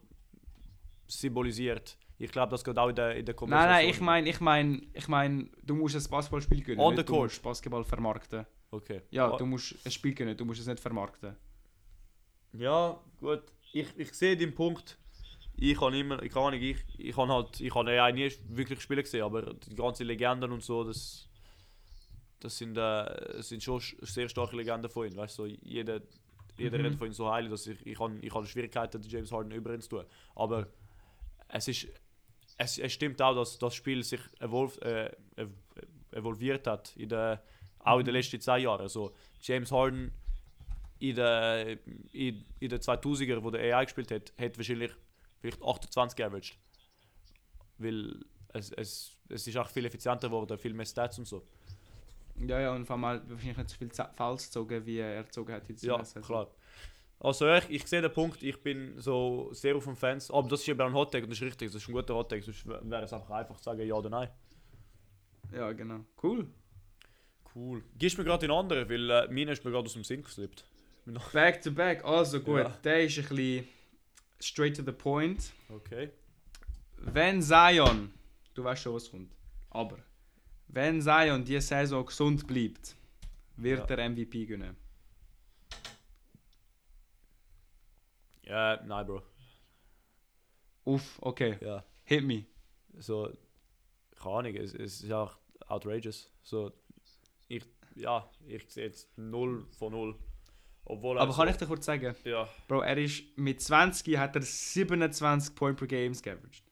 [1.07, 1.97] symbolisiert.
[2.17, 4.81] Ich glaube, das geht auch in der, in der Nein, nein, ich meine, ich meine,
[4.93, 6.79] ich meine, du musst ein Basketballspiel gewinnen.
[6.79, 7.23] On the Du court.
[7.31, 8.45] musst Basketball vermarkten.
[8.69, 9.01] Okay.
[9.09, 11.35] Ja, du musst ein Spiel gewinnen, du musst es nicht vermarkten.
[12.53, 13.43] Ja, gut.
[13.73, 14.97] Ich, ich sehe den Punkt.
[15.55, 18.81] Ich habe immer, ich kann nicht, ich, ich habe halt, ich habe AI nie wirklich
[18.81, 21.27] spielen gesehen, aber die ganzen Legenden und so, das,
[22.39, 25.15] das sind, äh, sind schon sch- sehr starke Legenden von ihm.
[25.15, 26.01] Weißt du, so, jeder,
[26.57, 26.85] jeder Mhm.
[26.85, 29.51] redet von ihm so heilig, dass ich, ich habe, ich habe Schwierigkeiten, den James Harden
[29.51, 30.05] über ihn zu tun.
[30.35, 30.67] Aber
[31.47, 31.87] es ist,
[32.57, 35.49] es, es stimmt auch, dass das Spiel sich evolv, äh, ev-
[36.11, 37.43] evolviert hat, in der,
[37.79, 38.81] auch in den letzten zwei Jahren.
[38.81, 40.11] Also James Harden
[40.99, 41.77] in der,
[42.13, 44.91] in, in den 2000er, wo der AI gespielt hat, hat wahrscheinlich
[45.39, 46.57] vielleicht 28 geaveraged.
[47.79, 51.47] Weil es, es, es ist auch viel effizienter geworden, viel mehr Stats und so.
[52.47, 55.67] Ja, ja, und vor allem wahrscheinlich nicht so viel Fouls gezogen, wie er gezogen hat.
[55.69, 56.21] Jetzt Ja, Saison.
[56.23, 56.47] klar.
[57.19, 60.61] Also ich, ich sehe den Punkt, ich bin so sehr auf dem Fans, aber das
[60.61, 62.81] ist eben ein Hottag und das ist richtig, das ist ein guter Hottag, sonst wär-
[62.89, 64.29] wäre es einfach einfach zu sagen ja oder nein.
[65.53, 65.99] Ja, genau.
[66.23, 66.47] Cool.
[67.53, 67.83] Cool.
[67.97, 70.63] Gibst mir gerade den anderen, weil äh, meine ist mir gerade aus dem Sinn geslippt.
[71.33, 72.59] Back to back, also gut.
[72.59, 72.69] Ja.
[72.83, 73.67] Der ist ein bisschen
[74.39, 75.51] straight to the point.
[75.69, 76.09] Okay.
[76.97, 78.11] Wenn Zion,
[78.53, 79.31] du weißt schon, was kommt,
[79.69, 79.97] aber
[80.73, 82.95] wenn Zion diese Saison gesund bleibt,
[83.57, 83.95] wird Ja.
[83.97, 84.75] er MVP gewinnen.
[88.43, 89.21] Ja, nein, Bro.
[90.85, 91.57] Uff, okay.
[91.61, 91.83] Ja.
[92.03, 92.45] Hit me.
[92.97, 93.31] So,
[94.19, 96.29] keine Ahnung, es, es ist auch outrageous.
[96.43, 96.71] So,
[97.47, 97.63] ich,
[97.95, 100.15] ja, ich sehe jetzt 0 von 0.
[100.83, 104.17] Obwohl er Aber kann so, ich dir kurz sagen, Ja, Bro, er ist mit 20
[104.17, 106.63] hat er 27 Point per Games geaveraged.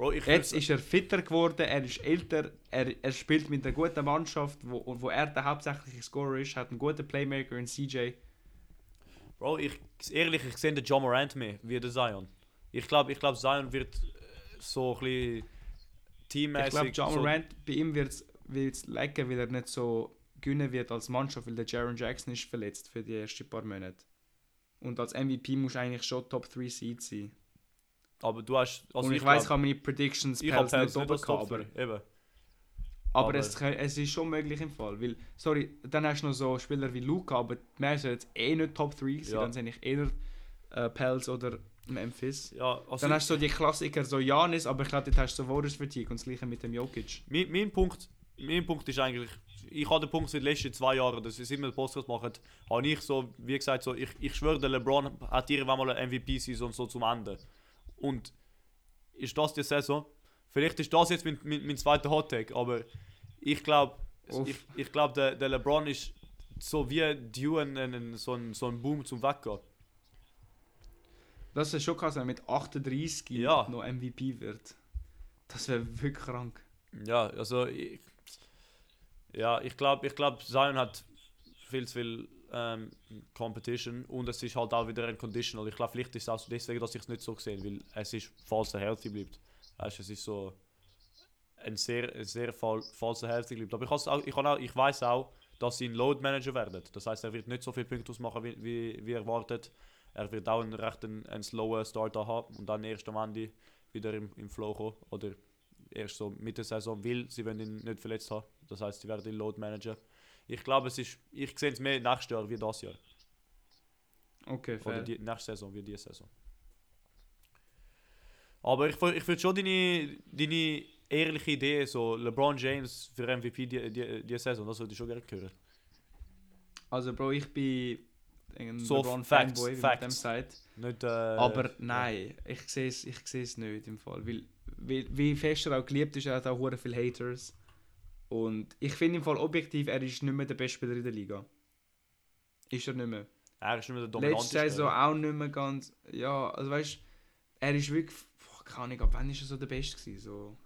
[0.00, 3.74] Bro, ich Jetzt ist er fitter geworden, er ist älter, er, er spielt mit einer
[3.74, 8.12] guten Mannschaft, wo, wo er der hauptsächliche Scorer ist, hat einen guten Playmaker in CJ.
[9.38, 9.78] Bro, ich,
[10.10, 12.28] ehrlich, ich sehe den John Morant mehr wie der Zion.
[12.72, 13.98] Ich glaube, ich glaub, Zion wird äh,
[14.58, 16.70] so ein bisschen Ich teammäßig.
[16.70, 20.90] glaube, John so, Morant, bei ihm wird es lecken, weil er nicht so gewinnen wird
[20.92, 24.02] als Mannschaft, weil der Jaron Jackson ist verletzt für die ersten paar Monate.
[24.78, 27.32] Und als MVP muss eigentlich schon Top 3 Seed sein.
[28.22, 28.84] Aber du hast.
[28.94, 32.00] Also Und ich, weiß, ich habe meine Predictions ich Pels nicht oben gehabt, aber, Eben.
[33.12, 35.00] aber, aber- es, es ist schon möglich im Fall.
[35.00, 38.54] Weil, sorry, dann hast du noch so Spieler wie Luca, aber mehr ist jetzt eh
[38.54, 39.40] nicht Top 3 gewesen, Ja.
[39.40, 40.08] dann sind ich eher
[40.72, 42.52] äh, Pels oder Memphis.
[42.56, 45.38] Ja, also Dann hast du so die Klassiker, so Janis, aber ich glaube, dort hast
[45.38, 47.22] du so Warriors Fatigue und das gleiche mit dem Jokic.
[47.28, 49.30] mein, mein, Punkt, mein Punkt ist eigentlich.
[49.72, 52.32] Ich habe den Punkt seit den letzten zwei Jahren, dass wir immer den Podcast machen,
[52.68, 56.06] habe ich so, wie gesagt, so, ich, ich schwöre, der LeBron hat irgendwann mal eine
[56.08, 57.38] MVP-Season so zum Ende.
[58.00, 58.32] Und
[59.14, 60.06] ist das die Saison?
[60.50, 62.82] Vielleicht ist das jetzt mein, mein, mein zweiter Hot-Take, aber
[63.40, 63.96] ich glaube,
[64.46, 66.12] ich, ich glaube, der, der LeBron ist
[66.58, 69.60] so wie Due ein, ein, so, ein, so ein Boom zum Weggehen.
[71.54, 73.68] Das ist schon krass, wenn er mit 38 Ja.
[73.68, 74.74] noch MVP wird.
[75.48, 76.64] Das wäre wirklich krank.
[77.06, 78.00] Ja, also ich,
[79.32, 81.04] ja, ich glaube, ich glaub, Zion hat
[81.68, 82.90] viel zu viel ähm,
[83.34, 85.68] Competition und es ist halt auch wieder ein Conditional.
[85.68, 88.12] Ich glaube, vielleicht ist es auch deswegen, dass ich es nicht so gesehen weil es
[88.12, 89.40] ist, falls healthy bleibt.
[89.78, 90.52] Weißt, du, es ist so
[91.56, 93.74] ein sehr, ein sehr er healthy bleibt.
[93.74, 96.82] Aber ich, auch, ich, auch, ich weiß auch, dass sie ein Load Manager werden.
[96.92, 99.70] Das heißt, er wird nicht so viele Punkte ausmachen, wie, wie, wie erwartet.
[100.14, 103.52] er wird auch einen recht einen, einen slowen Starter haben und dann erst am Ende
[103.92, 104.96] wieder im, im Flow kommen.
[105.10, 105.32] Oder
[105.90, 108.46] erst so mit der Saison, weil sie ihn nicht verletzt haben.
[108.68, 109.96] Das heißt, sie werden den Load managen.
[110.52, 112.94] Ich glaube, es ist, ich sehe es mehr nächstes Jahr wie das Jahr.
[114.46, 115.02] Okay, Oder fair.
[115.02, 116.28] die nächste Saison wie diese Saison.
[118.62, 123.90] Aber ich, ich finde schon deine, deine ehrliche Idee, so LeBron James für MVP die,
[123.90, 125.50] die, die Saison, das würde ich schon gerne hören.
[126.90, 128.00] Also, Bro, ich bin
[128.58, 130.00] ein So, LeBron Facts, Fanboy, wie man Facts.
[130.00, 130.62] dem sagt.
[130.76, 134.26] Nicht, äh, Aber nein, ich sehe es ich seh's nicht im Fall.
[134.26, 134.42] Weil,
[134.78, 137.54] weil, wie fest er auch geliebt ist, er hat auch hure viele Haters.
[138.30, 141.12] Und ich finde im Fall objektiv, er ist nicht mehr der beste Spieler in der
[141.12, 141.44] Liga.
[142.70, 143.26] Ist er nicht mehr.
[143.58, 144.58] Er ist nicht mehr der Letzte dominanteste.
[144.70, 145.92] Saison auch nicht mehr ganz.
[146.12, 147.00] Ja, also weißt du,
[147.60, 148.16] er ist wirklich.
[148.38, 150.20] Boah, keine Ahnung, ab wann ist er so der Beste gewesen?
[150.20, 150.56] So.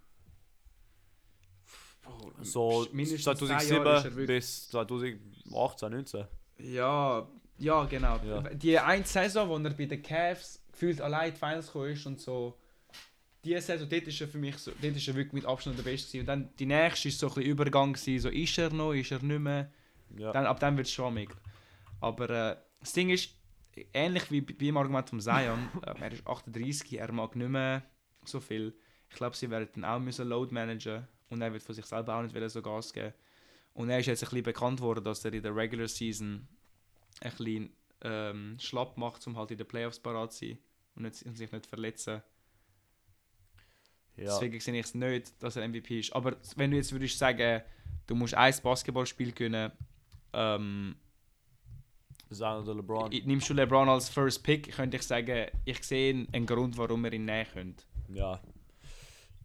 [2.03, 6.25] Bro, So mindestens zehn 2007 Jahre ist er wirklich- bis 2018, 19.
[6.59, 8.17] Ja, ja, genau.
[8.23, 8.41] Ja.
[8.41, 12.05] Die eine Saison, wo er bei den Cavs gefühlt allein in die Finals gekommen ist
[12.05, 12.57] und so.
[13.45, 15.83] Die Saison, dort ist er für mich so, dort ist er wirklich mit Abstand der
[15.83, 16.19] Beste gewesen.
[16.21, 19.11] Und dann die nächste ist so ein bisschen Übergang gewesen, so ist er noch, ist
[19.11, 19.71] er nicht mehr.
[20.17, 20.31] Ja.
[20.31, 21.29] Dann, ab dann wird es schwammig.
[22.01, 23.29] Aber äh, das Ding ist,
[23.93, 27.83] ähnlich wie, wie im Argument von Zion, äh, er ist 38, er mag nicht mehr
[28.23, 28.73] so viel.
[29.09, 32.15] Ich glaube, sie werden dann auch müssen Load managen und er wird von sich selber
[32.15, 33.13] auch nicht so Gas geben.
[33.73, 36.47] Und er ist jetzt ein bisschen bekannt worden, dass er in der Regular Season
[37.21, 37.69] ein bisschen
[38.01, 40.57] ähm, schlapp macht, um halt in den Playoffs parat zu sein
[40.95, 42.23] und, nicht, und sich nicht verletzen.
[44.17, 44.25] Ja.
[44.25, 46.13] Deswegen sehe ich es nicht, dass er MVP ist.
[46.13, 47.61] Aber wenn du jetzt würdest sagen,
[48.07, 49.71] du musst ein Basketballspiel gewinnen,
[50.33, 50.95] ähm,
[52.31, 53.09] Zion oder LeBron.
[53.09, 57.13] Nimmst du LeBron als First Pick, könnte ich sagen, ich sehe einen Grund, warum er
[57.13, 57.83] ihn nehmen könnte.
[58.09, 58.39] Ja.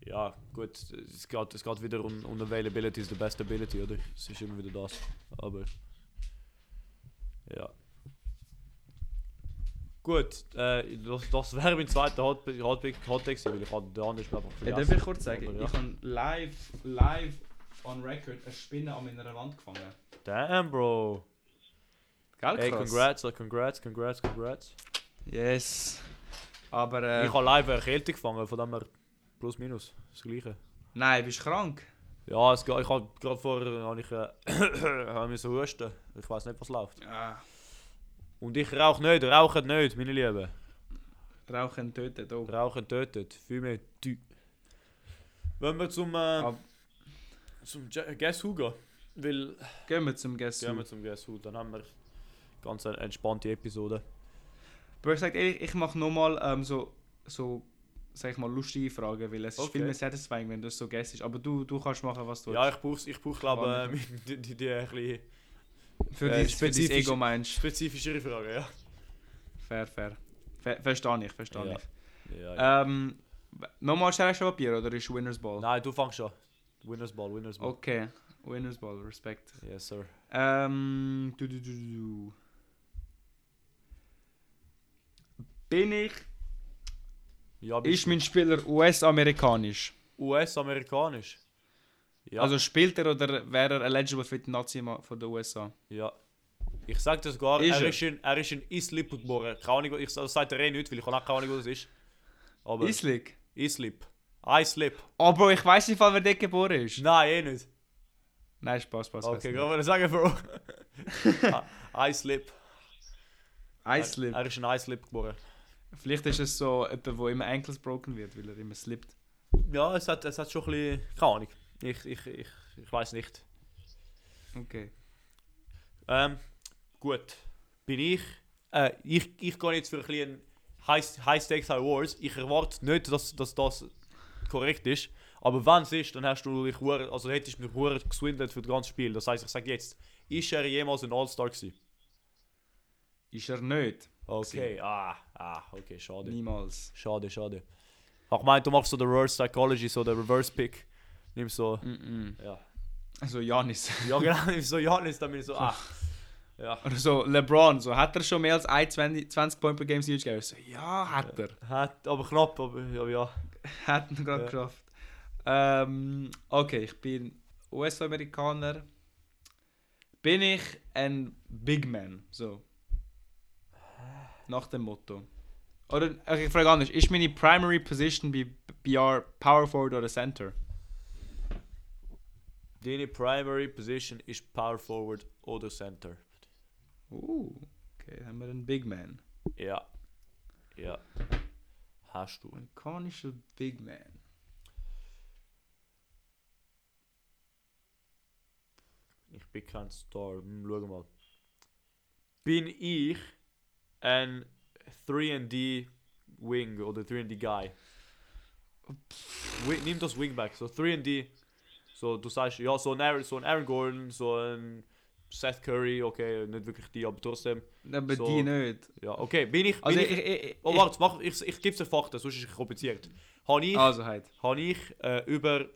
[0.07, 0.77] Ja, gut.
[1.15, 3.97] Es geht, es geht wieder um, um Availability is the best ability, oder?
[4.17, 4.99] Es ist immer wieder das.
[5.37, 5.65] Aber.
[7.55, 7.69] Ja.
[10.11, 13.71] Gut, äh, das, das wäre mein zweiter Hot, Hot, Pick- Hot Take gewesen, weil ich
[13.71, 14.89] hatte den anderen Spiel einfach Ja, vergessen.
[14.91, 15.65] darf ich kurz sagen, Aber ja.
[15.67, 17.35] ich habe live, live
[17.85, 19.79] on record eine Spinne an meiner Wand gefangen.
[20.25, 21.25] Damn, Bro.
[22.41, 22.89] Gell, Hey, krass?
[22.91, 24.75] congrats, uh, congrats, congrats, congrats.
[25.27, 26.01] Yes.
[26.73, 28.85] Aber äh, Ich habe live eine Kälte gefangen, von dem her
[29.39, 30.57] plus minus das gleiche.
[30.95, 31.83] nein, bist du krank?
[32.27, 34.29] Ja, es, ich habe gerade vorher habe ich, äh,
[35.07, 35.93] hab husten.
[36.19, 37.01] Ich weiß nicht, was läuft.
[37.05, 37.41] Ja.
[38.41, 40.49] Und ich rauche nicht, rauchen nicht, meine Lieben.
[41.53, 42.49] Rauchen tötet auch.
[42.51, 44.17] Rauchen tötet, viel mehr Tü.
[45.59, 46.59] Wenn wir zum, äh, Ab-
[47.65, 48.73] zum Ja- Guess Who gehen,
[49.17, 50.77] weil Gehen wir zum Guess gehen Who.
[50.79, 51.83] wir zum Guess Who, dann haben wir
[52.63, 54.03] ganz eine entspannte Episode.
[55.03, 56.93] Aber ich sage ehrlich, ich mache nochmal ähm, so,
[57.27, 57.63] so,
[58.15, 59.73] sag ich mal, lustige Fragen, weil es ist Okay.
[59.73, 61.23] viel mehr satisfying, wenn du es so guessest.
[61.23, 62.77] Aber du, du kannst machen, was du Ja, willst.
[62.77, 63.97] ich brauche, ich brauch, glaube äh,
[64.29, 65.21] die, die, die ein bisschen
[66.13, 68.69] Für, äh, dein, für dein Ego meinst spezifischere Fragen, ja.
[69.69, 70.17] Fair, fair.
[70.61, 71.77] Ver verstehe ich, verstehe Ja.
[71.77, 72.37] ich.
[72.41, 72.83] ja, ja.
[72.83, 73.19] Ähm,
[73.81, 75.61] nochmal Schere, Papier oder ist Winners Ball?
[75.61, 76.31] Nein, du fängst schon.
[76.85, 77.69] Winners Ball, Winners Ball.
[77.69, 78.09] Okay,
[78.45, 79.53] Winners Ball, Respekt.
[79.63, 80.05] Yes, sir.
[80.33, 82.33] Ähm, du, du, du, du.
[85.69, 86.13] Bin ich,
[87.61, 89.95] Ja, ist mein Spieler US-amerikanisch?
[90.19, 91.39] US-amerikanisch.
[92.31, 95.73] Ja, Also spielt er oder wäre er eligible für die Nazi von der USA?
[95.89, 96.13] ja.
[96.87, 97.89] Ich sag das sogar, Ist er, er?
[97.89, 99.57] ist in, er ist in Islip geboren.
[99.63, 101.67] Keine Ahnung, ich das sagt er eh nicht, weil ich auch keine Ahnung, wo das
[101.67, 101.89] ist.
[102.65, 102.87] Aber?
[102.89, 103.31] Islip.
[104.59, 104.99] Islip.
[105.19, 106.99] Oh Bro, ich weiß nicht, wer dort geboren ist.
[107.01, 107.69] Nein, eh nicht.
[108.61, 109.25] Nein, Spaß, Spaß.
[109.27, 110.33] Okay, kann man sagen, Bro.
[112.09, 112.51] Islip.
[113.87, 114.35] Islip.
[114.35, 115.37] Er ist in Islip geboren.
[115.97, 119.17] Vielleicht ist es so jemand, wo immer Ankles broken wird, weil er immer slippt.
[119.73, 121.01] Ja, es hat, es hat schon ein bisschen.
[121.19, 121.49] Keine Ahnung.
[121.83, 123.45] Ich, ich, ich, ich weiß nicht.
[124.57, 124.91] Okay.
[126.09, 126.39] Ähm,
[126.99, 127.37] gut.
[127.87, 128.21] Bin ich.
[128.73, 130.41] Äh, ich, ich gehe jetzt für ein bisschen
[130.87, 132.17] High, High Stakes High Wars.
[132.21, 133.85] Ich erwarte nicht, dass, dass das
[134.51, 135.09] korrekt ist.
[135.41, 138.61] Aber wenn es ist, dann hast du dich hure- also hättest du mich geswindelt für
[138.61, 139.13] das ganze Spiel.
[139.13, 139.97] Das heißt, ich sage jetzt,
[140.29, 141.73] ist er jemals ein All-Star gewesen?
[143.31, 144.11] Ist er nicht?
[144.27, 146.31] Okay, ah, ah, okay, schade.
[146.31, 146.93] Niemals.
[146.95, 147.63] Schade, schade.
[148.31, 150.87] Ich gemeint, du machst so den Reverse Psychology, so den Reverse Pick.
[151.35, 152.45] Nimm so, Mm -mm.
[152.45, 152.59] ja.
[153.21, 153.91] Also Janis.
[154.09, 155.75] Ja, genau, nimm so Janis, dann bin ich so, ah.
[156.59, 156.79] Ja.
[156.85, 160.19] Oder so LeBron, so hat er schon mehr als 21 20 Point per Game Siege
[160.19, 160.43] gegeben?
[160.43, 161.49] So, ja, hat er.
[161.69, 163.31] Hat, aber knapp, aber ja, ja.
[163.87, 164.47] Hat er gerade Ja.
[164.51, 164.83] geschafft.
[165.47, 167.41] Ähm, okay, ich bin
[167.73, 168.83] US-Amerikaner.
[170.23, 170.61] Bin ich
[170.93, 172.25] ein Big Man?
[172.31, 172.63] So.
[174.49, 175.23] Nach dem Motto.
[175.89, 176.91] Oder, okay, ich frage anders.
[176.91, 178.47] Ist meine Primary Position bei
[178.83, 180.53] BR Power Forward oder Center?
[182.83, 186.17] Deine Primary Position ist Power Forward oder Center.
[187.11, 187.55] Uh,
[187.95, 189.21] okay, haben wir einen Big Man.
[189.57, 189.87] Ja.
[190.77, 190.99] Ja.
[192.09, 192.49] Hast du.
[192.49, 194.19] Amerikanischer Big Man.
[199.31, 200.37] Ich bin kein Star.
[200.37, 201.05] Hm, schau mal.
[202.45, 203.19] Bin ich
[204.01, 204.47] ein
[205.07, 205.87] 3D
[206.39, 207.71] Wing oder 3D Guy?
[209.85, 211.29] Nimm das Wingback, so 3D.
[212.01, 214.83] So, du sagst, ja, so ein, Aaron, so ein Aaron Gordon, so ein
[215.29, 217.61] Seth Curry, okay, nicht wirklich die, aber trotzdem.
[217.93, 218.25] Aber So.
[218.27, 218.89] die nicht.
[219.03, 219.75] Ja, okay, bin ich.
[219.77, 222.45] Bin Also ich, ich, ich, oh, warte, mach, ich, ich gebe dir Fakten, sonst ist
[222.49, 223.11] es kompliziert.
[223.47, 224.31] Habe ich, Also halt.
[224.43, 225.67] habe ich äh, über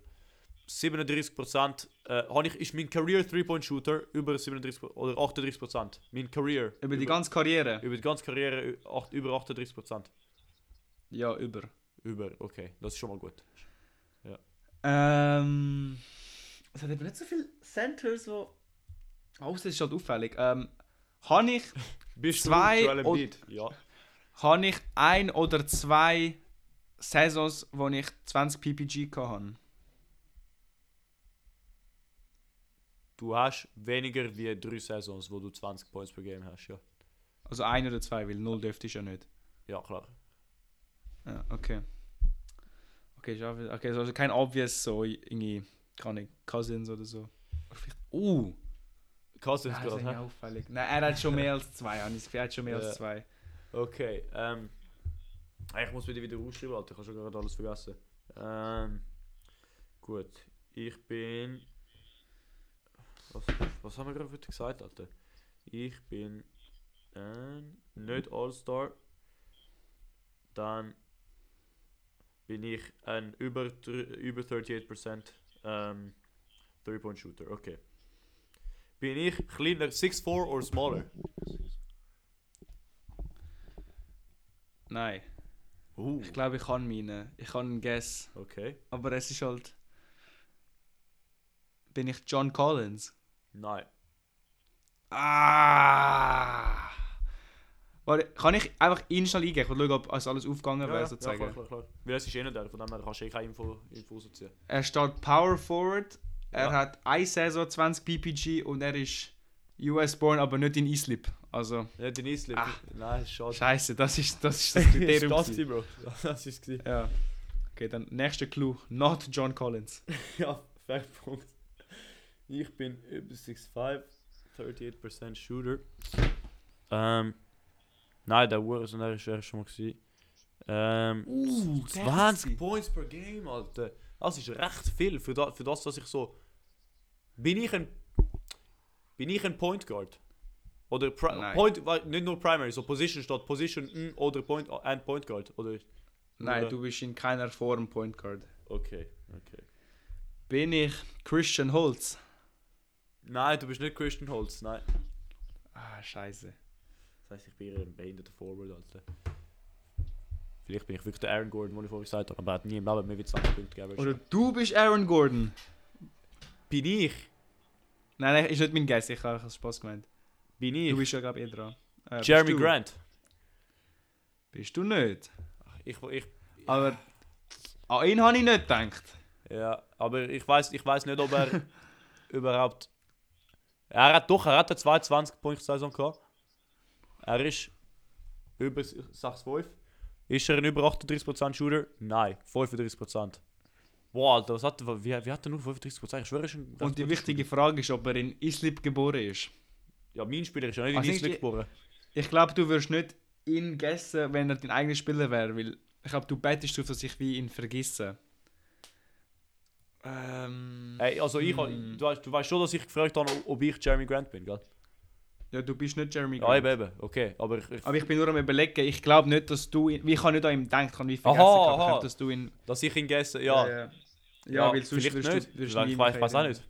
[0.66, 6.00] 37%, äh, habe ich, ist mein Career 3-Point-Shooter über 37 oder 38%.
[6.10, 6.72] Mein Career.
[6.80, 7.80] Über die ganze Karriere?
[7.82, 10.04] über die ganze Karriere ü- acht, über 38%.
[11.10, 11.62] Ja, über.
[12.02, 13.44] Über, okay, das ist schon mal gut.
[14.84, 15.98] Ähm.
[16.72, 18.54] Es hat eben nicht so viele Centers, wo.
[19.40, 20.34] Außer es ist halt auffällig.
[20.38, 20.68] Ähm.
[21.22, 21.62] Habe ich,
[22.16, 23.30] Bist Zwei du Joel?
[23.48, 23.70] Ja.
[24.34, 26.36] habe ich ein oder zwei
[26.98, 29.54] Saisons, wo ich 20 PPG hatte?
[33.16, 36.78] Du hast weniger wie drei Saisons, wo du 20 Points per Game hast, ja.
[37.44, 39.26] Also ein oder zwei, weil null dürfte ich ja nicht.
[39.66, 40.06] Ja, klar.
[41.24, 41.80] Ja, okay.
[43.24, 45.62] Okay, wieder- okay also kein obvious so irgendwie,
[45.96, 47.26] kann ich, Cousins oder so.
[48.12, 48.52] Uh,
[49.40, 50.16] Cousins das gerade, hä?
[50.16, 50.68] auffällig.
[50.68, 52.86] Nein, er hat schon mehr als zwei, Gefühl, er hat schon mehr Ja.
[52.86, 53.24] als zwei.
[53.72, 54.68] Okay, ähm.
[55.82, 56.92] Ich muss wieder wieder rausschreiben, Alter.
[56.92, 57.94] Ich habe schon gerade alles vergessen.
[58.36, 59.00] Ähm.
[60.02, 60.46] Gut.
[60.74, 61.62] Ich bin.
[63.32, 63.44] Was,
[63.82, 65.08] was haben wir gerade wieder gesagt, Alter?
[65.64, 66.44] Ich bin
[67.14, 67.78] ein.
[67.94, 68.92] Nicht All-Star.
[70.52, 70.94] Dann
[72.46, 75.22] bin ich ein über, über 38%
[75.64, 76.14] ähm,
[76.86, 77.50] 3-Point-Shooter.
[77.50, 77.78] Okay.
[79.00, 81.04] Bin ich kleiner 6'4 oder smaller?
[84.90, 85.22] Nein,
[85.96, 87.30] Uh, ich glaube, ich kann meine.
[87.36, 88.30] Ich kann einen Guess.
[88.34, 88.76] okay.
[88.90, 89.74] Aber es ist halt.
[91.92, 93.14] Bin ich John Collins?
[93.52, 93.84] Nein.
[95.10, 96.90] Ah!
[98.06, 101.38] Warte, kann ich einfach ihn schnell eingeben und schauen, ob alles aufgegangen wäre, sozusagen?
[101.38, 101.84] klar, klar, klar.
[102.04, 104.14] Weil es ist eh nicht der, von dem her kannst du eh keine Info, Info
[104.14, 104.50] rausziehen.
[104.68, 106.18] Er steht Power Forward.
[106.50, 106.72] Er Ja.
[106.72, 109.30] hat eine Saison 20 PPG und er ist
[109.80, 111.26] US born, aber nicht in Islip.
[111.50, 112.58] Also, Nicht in Islip.
[112.58, 112.68] Ah.
[112.92, 113.54] Nein, schade.
[113.54, 115.32] scheiße, das ist das, ist das Das Kriterium.
[115.40, 115.68] ist gewesen.
[115.68, 115.84] Bro.
[116.22, 116.80] Das ist es.
[116.86, 117.08] ja.
[117.72, 118.76] Okay, dann nächster Clue.
[118.88, 120.02] Not John Collins.
[120.38, 121.46] Ja, fair Punkt.
[122.48, 124.02] Ich bin über 6'5,
[124.58, 125.78] 38% Shooter.
[126.90, 127.34] Ähm.
[128.26, 129.98] Nein, der Uhr ist ist er schon mal gewesen.
[130.66, 131.24] Ähm.
[131.26, 133.90] Uh, 20 Points per Game, Alter.
[134.18, 136.34] Das ist recht viel für, da, für das, dass ich so.
[137.36, 137.88] Bin ich ein.
[139.16, 140.18] Bin ich ein Point Guard?
[140.88, 141.54] Oder Pri Nein.
[141.54, 145.52] Point, nicht nur Primary, so Position statt Position mm, oder Point and Point Guard.
[145.58, 145.78] Oder.
[146.38, 148.46] Nein, Oder- du bist in keiner Form Point Guard.
[148.66, 149.62] Okay, okay.
[150.48, 152.18] Bin ich Christian Holtz?
[153.22, 154.82] Nein, du bist nicht Christian Holtz, nein.
[155.74, 156.54] Ah, scheiße.
[157.28, 159.02] Das heisst, ich bin eher ein behinderter Forward, Alter.
[160.64, 162.64] Vielleicht bin ich wirklich der Aaron Gordon, den ich vorhin gesagt habe, aber er hat
[162.64, 163.98] nie im Leben mehr wie 20 Punkte gegeben.
[164.00, 165.52] Oder du bist Aaron Gordon?
[166.68, 167.12] bin ich?
[168.18, 170.06] Nein, nein, ist nicht mein Guess, ich habe es Spaß gemeint.
[170.58, 170.90] Bin ich?
[170.90, 171.74] Du bist ja, glaube ich, eh dran.
[172.10, 172.58] Äh, bist Jeremy du?
[172.58, 172.94] Grant.
[174.50, 175.30] Bist du nicht?
[175.84, 176.24] Ich, ich,
[176.66, 176.96] Aber
[177.88, 179.04] an ihn habe ich nicht gedacht.
[179.50, 181.62] ja, aber ich weiß ich weiß nicht, ob er
[182.30, 182.88] überhaupt.
[183.88, 186.20] Er hat doch, er hat eine 22 Punkte Saison gehabt.
[187.26, 187.70] Er ist
[188.58, 189.64] über 6,5.
[190.28, 191.86] Ist er ein über 38% Shooter?
[192.00, 193.40] Nein, 35%.
[194.12, 196.20] Wow, Alter, was hat, wie, wie hat er nur 35%?
[196.20, 199.50] Ich schwöre, recht Und die wichtige Frage ist, ob er in Islip geboren ist.
[200.14, 201.66] Ja, mein Spieler ist ja nicht in Also Island ich- geboren.
[202.16, 206.10] Ich glaube, du wirst nicht ihn guessen, wenn er dein eigener Spieler wäre, weil ich
[206.10, 208.16] glaube, du bettest darauf, dass ich wie ihn vergesse.
[210.04, 211.96] Ähm, Ey, also ich, hm.
[211.98, 214.60] du, weißt, du weißt schon, dass ich gefragt habe, ob ich Jeremy Grant bin, gell?
[215.54, 216.66] Ja, du bist nicht Jeremy Ja, Grant.
[216.66, 216.92] eben, eben.
[216.98, 219.88] Okay, aber ich, ich, Aber ich bin nur am überlegen, ich glaube nicht, dass du
[219.88, 222.00] ihn, wie ich kann nicht an ihm denken, kann wie vergessen Aha, ich aha.
[222.00, 222.50] dass du ihn...
[222.66, 223.68] dass ich ihn gegessen ja.
[223.68, 223.90] ja.
[224.46, 225.56] Ja, weil sonst vielleicht wirst du, nicht.
[225.58, 226.62] wirst ich, weiß, mehr weiß auch nicht.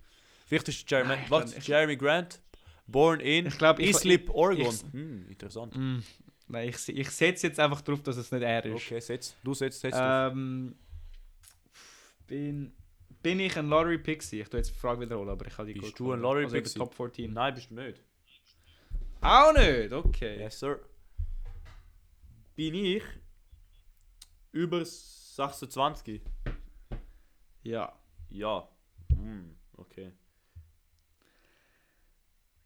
[0.46, 2.40] Vielleicht ist Jeremy, Nein, ich was, ich- Jeremy Grant,
[2.86, 3.90] born in Ich glaube, ich...
[3.90, 4.66] Islip, Oregon.
[4.74, 5.74] ich- hm, interessant.
[5.74, 5.98] Mm,
[6.48, 8.74] nein, ich, ich setze jetzt einfach drauf, dass es nicht er ist.
[8.74, 9.34] Okay, setz.
[9.42, 9.98] Du setzt, setzt.
[10.00, 10.76] Ähm,
[12.26, 12.72] bin,
[13.22, 14.40] bin ich ein Lottery Pixie?
[14.42, 16.20] Ich tue jetzt die Frage wiederholen, aber ich habe die Bist du ein.
[16.20, 16.78] Lottery also Pixie?
[16.78, 17.32] Top 14.
[17.32, 18.02] Nein, bist du nicht.
[19.24, 20.38] Auch nicht, okay.
[20.38, 20.80] Yes, sir.
[22.54, 23.02] Bin ich
[24.52, 26.20] über 26?
[27.62, 27.90] Ja.
[28.28, 28.68] Ja.
[29.08, 30.12] Hm, okay.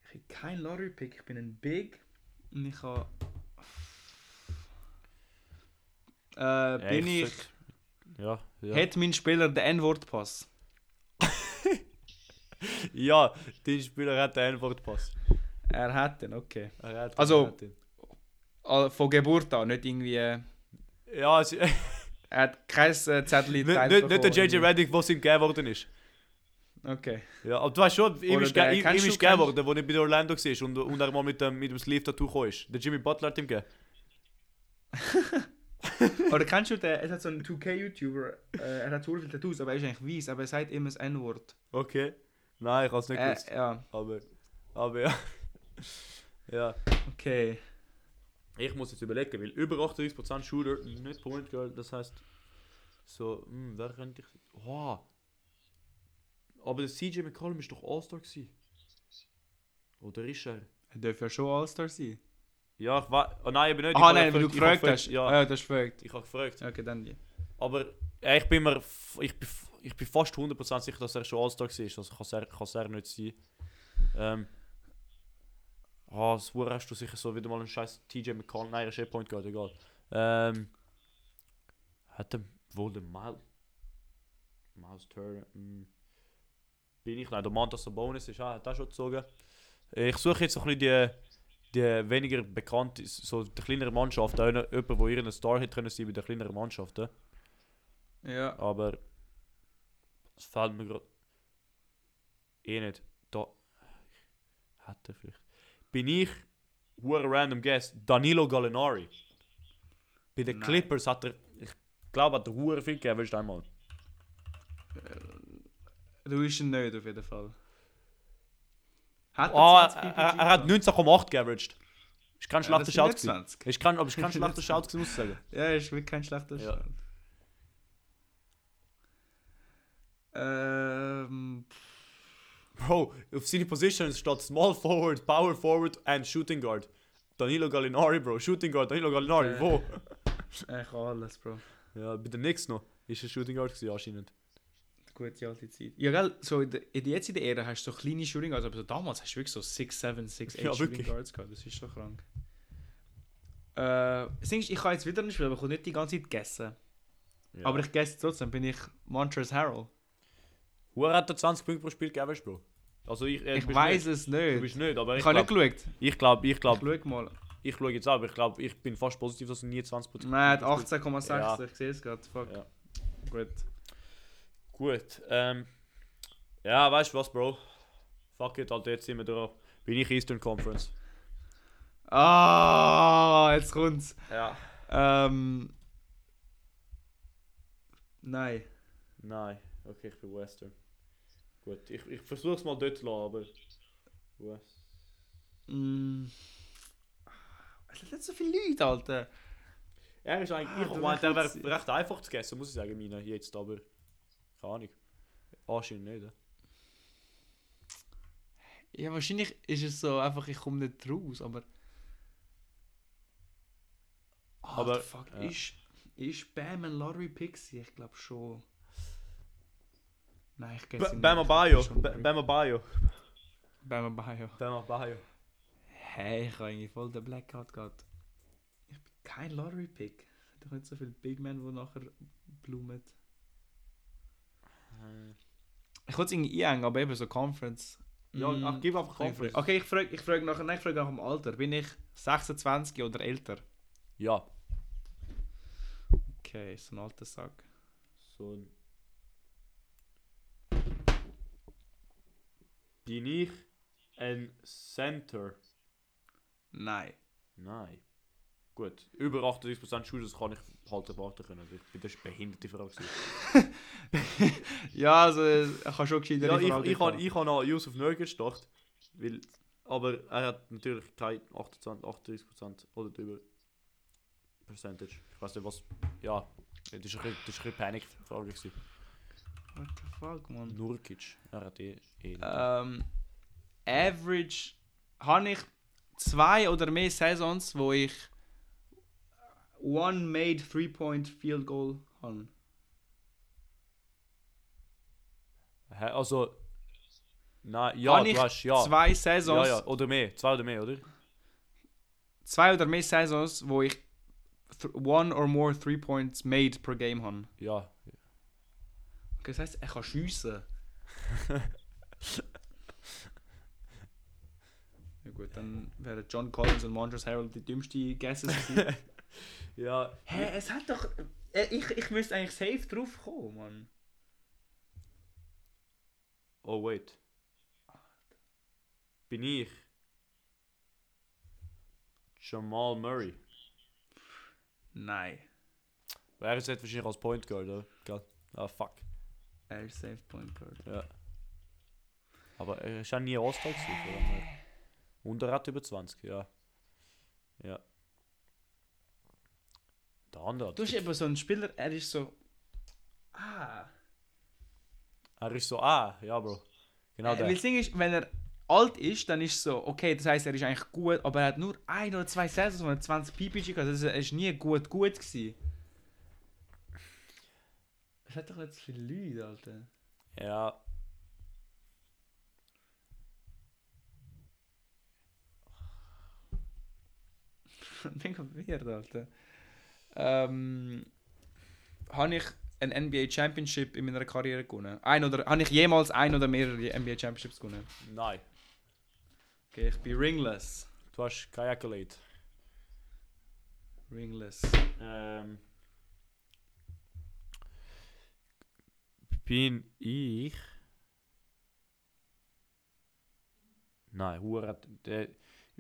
[0.03, 2.01] Ich habe kein Lottery Pick, ich bin ein Big
[2.51, 3.07] und ich habe.
[6.37, 7.49] Äh, bin ich ich.
[8.19, 8.75] Ja, ja.
[8.75, 10.49] Hat mein Spieler den N-Wort-Pass?
[12.93, 13.33] ja,
[13.63, 15.13] dein Spieler hat den Antwortpass.
[15.73, 16.71] Er hat den, okay.
[16.83, 18.91] Er hat den, Also- er hat den.
[18.91, 20.17] Von Geburt an, nicht irgendwie.
[20.17, 20.39] äh,
[21.15, 21.53] Ja, es,
[22.31, 22.95] Er hat kein äh,
[23.25, 25.87] Zettel nicht, nicht der JJ Reddick, was ihm gegeben worden ist.
[26.85, 27.23] Okay.
[27.45, 29.73] Ja, aber du weißt schon, ihm ist, der- ihm, ihm du- ist gegeben worden, wo
[29.73, 32.67] er bei Orlando war und, und er mal mit dem, mit dem Sleeve-Tattoo gekommen ist.
[32.69, 33.67] Der Jimmy Butler hat ihm gegeben.
[36.33, 37.01] Oder kennst du den?
[37.01, 40.17] Es hat so einen 2K-YouTuber, äh, er hat so viele Tattoos, aber er ist eigentlich
[40.17, 41.57] weiß, aber er sagt immer das N-Wort.
[41.73, 42.13] Okay.
[42.59, 43.51] Nein, ich habe es nicht Äh, gewusst.
[43.51, 44.21] ja, Aber,
[44.75, 45.15] aber ja.
[46.53, 46.75] ja.
[47.13, 47.59] okay.
[48.57, 52.13] Ich muss jetzt überlegen, weil über 38% Shooter, nicht Point Guard, das heißt,
[53.05, 54.29] so, hm, wer könnte ich.
[54.67, 54.99] Oh.
[56.65, 58.51] Aber der CJ McCollum ist doch All-Star gewesen.
[60.01, 60.61] Oder ist er?
[60.91, 62.19] Er darf ja schon All-Star sein.
[62.79, 63.41] Ja, ich war.
[63.45, 63.97] Oh nein, eben nicht.
[63.97, 65.07] ich Ah nein, weil du gefragt hast.
[65.07, 66.03] Ja, Ja, das ist gefragt.
[66.03, 66.63] ich habe gefragt.
[66.63, 67.17] Okay, dann die.
[67.59, 67.87] Aber
[68.23, 68.83] ja, ich bin mir.
[69.21, 69.49] Ich bin,
[69.83, 71.85] ich bin fast 100% sicher, dass er schon All-Star war.
[71.85, 73.33] Also kann es er, kann's er nicht sein.
[74.17, 74.47] Ähm.
[76.19, 78.73] Ah, das hast du sicher so wieder mal einen scheiß TJ McConnell.
[78.73, 79.73] Nein, er ist eh Point Guard, egal.
[80.11, 80.69] Ähm.
[82.09, 82.41] Hat er
[82.73, 83.39] wohl den Miles.
[84.75, 85.47] Miles Turner.
[85.53, 85.87] hm.
[87.05, 87.31] Bin ich?
[87.31, 89.25] Nein, der Mantas Sabonis ist auch, hat auch schon gezogen.
[89.93, 90.81] Ich suche jetzt so ein bisschen
[91.73, 94.57] die, die weniger bekannte, so die kleineren Mannschaften.
[94.73, 97.09] Jemand, der ihren Star hätte können sein bei den kleineren Mannschaften.
[98.25, 98.59] Ja.
[98.59, 98.99] Aber
[100.37, 101.07] es fällt mir gerade
[102.65, 103.03] eh nicht.
[103.31, 103.47] Da
[105.07, 105.48] er vielleicht.
[105.93, 106.29] Bin ich
[107.03, 109.09] hure random guess Danilo Gallinari.
[110.35, 110.67] Bei den Nein.
[110.69, 111.71] Clippers hat er, ich
[112.13, 113.63] glaube, hat er hure viel gegeben, willst du einmal?
[116.25, 117.53] Du bist ihn nicht auf jeden Fall.
[119.35, 120.85] Hat 20 er, PPG er, er hat gehabt?
[120.89, 121.77] 19,8 geaveraged.
[122.41, 123.27] Ist kein Ja, schlechter gewesen.
[123.27, 123.67] 20.
[123.67, 125.39] Ist kein, aber ist kein schlechter gewesen, muss ich sagen.
[125.51, 126.63] Ja, ist wirklich kein schlechter Ja.
[126.63, 126.87] Start.
[130.35, 131.65] Ähm,
[132.87, 136.89] Bro, auf seine Positions steht Small Forward, Power Forward and Shooting Guard.
[137.37, 138.39] Danilo Gallinari, Bro.
[138.39, 139.61] Shooting Guard, Danilo Gallinari, Äh.
[139.61, 139.83] wo?
[140.67, 141.59] kann alles, Bro.
[141.95, 142.83] Ja, bei den Knicks noch.
[143.07, 144.33] Ist er Shooting Guard gewesen, anscheinend.
[145.15, 145.93] Gute alte Zeit.
[145.97, 148.67] Ja, gell, so in der, in der jetzigen Ära hast du so kleine Shooting Guards,
[148.67, 151.07] aber so damals hast du wirklich so 6, 7, 6, 8 Ja, Shooting wirklich.
[151.09, 151.51] Guards gehabt.
[151.53, 152.23] Das ist so krank.
[153.77, 156.77] Äh, ich kann jetzt wieder nicht spielen, aber ich kann nicht die ganze Zeit gegessen.
[157.55, 157.67] Ja.
[157.67, 158.77] Aber ich gesse trotzdem, bin ich
[159.07, 159.87] Montrezl Harrell.
[160.95, 162.61] Wer hat er 20 Punkte pro Spiel gegeben, Bro?
[163.09, 164.15] Also ich, äh, du Ich weiß nicht.
[164.15, 164.61] es Du nicht.
[164.61, 165.95] bist nicht, aber Ich ich habe nicht geschaut.
[166.01, 167.31] ich glaube, ich Ich glaube, schau mal.
[167.63, 170.11] ich schaue jetzt auch, aber ich glaube, ich bin fast positiv, dass er nie 20%
[170.11, 171.59] Punkte Nein, 18,6, Ja.
[171.65, 172.23] ich sehe es gerade.
[172.33, 172.49] Fuck.
[172.53, 172.67] Ja.
[173.31, 173.49] Gut.
[174.73, 175.67] Gut, ähm,
[176.63, 177.59] ja, weißt du was, Bro?
[178.37, 179.51] Fuck it, Alter, jetzt sind wir da.
[179.85, 180.93] Bin ich Eastern Conference.
[182.11, 184.15] Ah, jetzt kommt's.
[184.31, 184.57] Ja.
[184.91, 185.71] Ähm.
[188.23, 188.63] Nein.
[189.21, 190.71] Nein, okay, ich bin Western.
[191.69, 193.41] Gut, ich, ich versuche es mal dort zu lassen, aber.
[194.39, 194.83] West.
[195.67, 196.25] Mm.
[197.93, 199.29] Es sind nicht so viele Leute, Alter.
[200.25, 202.97] Er ist eigentlich, Ah, ich meine, der wäre recht einfach zu gegessen, muss ich sagen,
[202.97, 203.77] meine jetzt, aber.
[204.63, 204.89] Keine Ahnung.
[205.67, 206.23] Anscheinend nicht.
[206.23, 206.33] ja.
[208.93, 211.63] Ja, wahrscheinlich ist es so einfach, ich komme nicht raus, aber.
[214.63, 215.41] Aber, aber fuck, ja.
[215.41, 215.75] ist,
[216.17, 217.81] ist Bam ein Lottery Pixie?
[217.81, 218.63] Ich glaube schon.
[220.59, 222.83] Nein, ich Ba- gesse Bama Bayo, Ba- Bama Bayo.
[223.83, 224.49] Bam Bayo.
[224.59, 225.17] Bama Bayo.
[225.87, 228.05] Hey, ich habe eigentlich voll den Blackout gehabt.
[228.91, 230.27] Ich bin kein Lottery Pick.
[230.27, 232.03] Es hat doch nicht so viele Big Men, die nachher
[232.63, 233.03] blumen.
[236.07, 237.99] Ich wollte es irgendwie einhängen, aber eben so Conference.
[238.33, 238.65] Ja, Mm.
[238.65, 239.55] ach, gib einfach Conference.
[239.55, 241.53] Okay, ich frage ich frag nach, nein, ich frag nach dem Alter.
[241.53, 243.57] Bin ich 26 oder älter?
[244.19, 244.45] Ja.
[246.41, 247.63] Okay, so ein alter Sack.
[248.37, 248.69] So ein.
[253.09, 253.49] Bin ich
[254.19, 255.55] ein Center?
[256.73, 257.15] Nein.
[257.57, 257.99] Nein.
[258.75, 260.59] Gut, über 38% Schuhe, das kann ich
[260.91, 261.67] halt erwarten können.
[261.75, 262.93] Ich bin das ist eine behinderte Frage.
[264.93, 268.37] Ja, also ich habe schon gescheiter ja, ich, ich, habe, ich habe noch Yusuf Nurkic
[268.37, 268.69] gedacht,
[269.15, 269.41] weil,
[269.85, 273.39] aber er hat natürlich kein 28, 38% oder drüber
[274.67, 275.17] Percentage.
[275.35, 275.83] Ich weiß nicht was,
[276.21, 276.47] ja,
[276.93, 278.49] das ist ein bisschen, das ist ein bisschen Panikfrage.
[278.49, 280.75] What the fuck, man?
[280.77, 282.41] Nurkic, hat eh nicht.
[282.43, 283.05] Ähm,
[283.87, 284.75] average
[285.21, 285.59] habe ich
[286.17, 288.13] zwei oder mehr Saisons, wo ich
[289.81, 292.49] one made three-point field goal habe.
[295.91, 296.55] Also,
[297.63, 298.85] nein, ja, Habe du hast, ja.
[298.85, 300.99] Zwei Ja, Saisons, ja, oder mehr, zwei oder mehr, oder?
[302.45, 303.97] zwei oder mehr Saisons, wo ich
[304.93, 307.49] one or more three points made per game haben.
[307.59, 307.91] Ja.
[309.49, 310.63] Das heisst, er kann schiessen.
[315.25, 318.97] ja gut, dann wären John Collins und Montrezl Harrell die dümmste Guesses gewesen.
[319.77, 320.19] Ja.
[320.25, 321.09] Hä, es hat doch...
[321.53, 323.89] Äh, Ich, ich müsste eigentlich safe drauf kommen, Mann.
[326.65, 327.17] Oh, wait.
[329.29, 329.71] Bin ich?
[332.41, 333.35] Jamal Murray.
[334.95, 335.39] Nein.
[336.41, 337.87] Er ist jetzt wahrscheinlich als Point Guard, oder?
[338.55, 338.91] Ah, fuck.
[339.69, 340.79] Er ist safe Point Guard.
[340.87, 341.05] Ja.
[342.59, 344.43] Aber er ist auch nie All-Star her.
[345.23, 346.47] Und er hat über 20, ja.
[347.63, 347.79] Ja.
[350.33, 352.33] Der andere Du hast eben so einen Spieler, er ist so...
[353.33, 353.85] Ah...
[355.41, 356.61] Er ist so, ah, ja, Bro.
[357.17, 357.49] Genau Äh, der.
[357.49, 358.29] das Ding ist, wenn er
[358.67, 361.47] alt ist, dann ist es so, okay, das heißt, er ist eigentlich gut, aber er
[361.49, 363.87] hat nur ein oder zwei Saisons, wo er 20 PPG hat.
[363.87, 365.55] Also er ist nie gut gut gewesen.
[368.29, 369.87] Es hat doch so viele Leute, Alter.
[370.39, 370.79] Ja.
[378.23, 379.27] Mega weird, Alter.
[380.15, 381.07] Ähm,
[382.11, 382.45] habe ich
[382.81, 385.03] ein NBA Championship in meiner Karriere gewonnen?
[385.03, 387.87] Ein oder, habe ich jemals ein oder mehrere NBA Championships gewonnen?
[388.15, 388.41] Nein.
[389.71, 390.87] Okay, ich bin ringless.
[391.17, 392.09] Du hast kein Accolade.
[394.11, 394.63] Ringless.
[395.01, 395.59] Ähm.
[399.49, 400.55] Bin ich.
[404.13, 404.79] Nein, Hure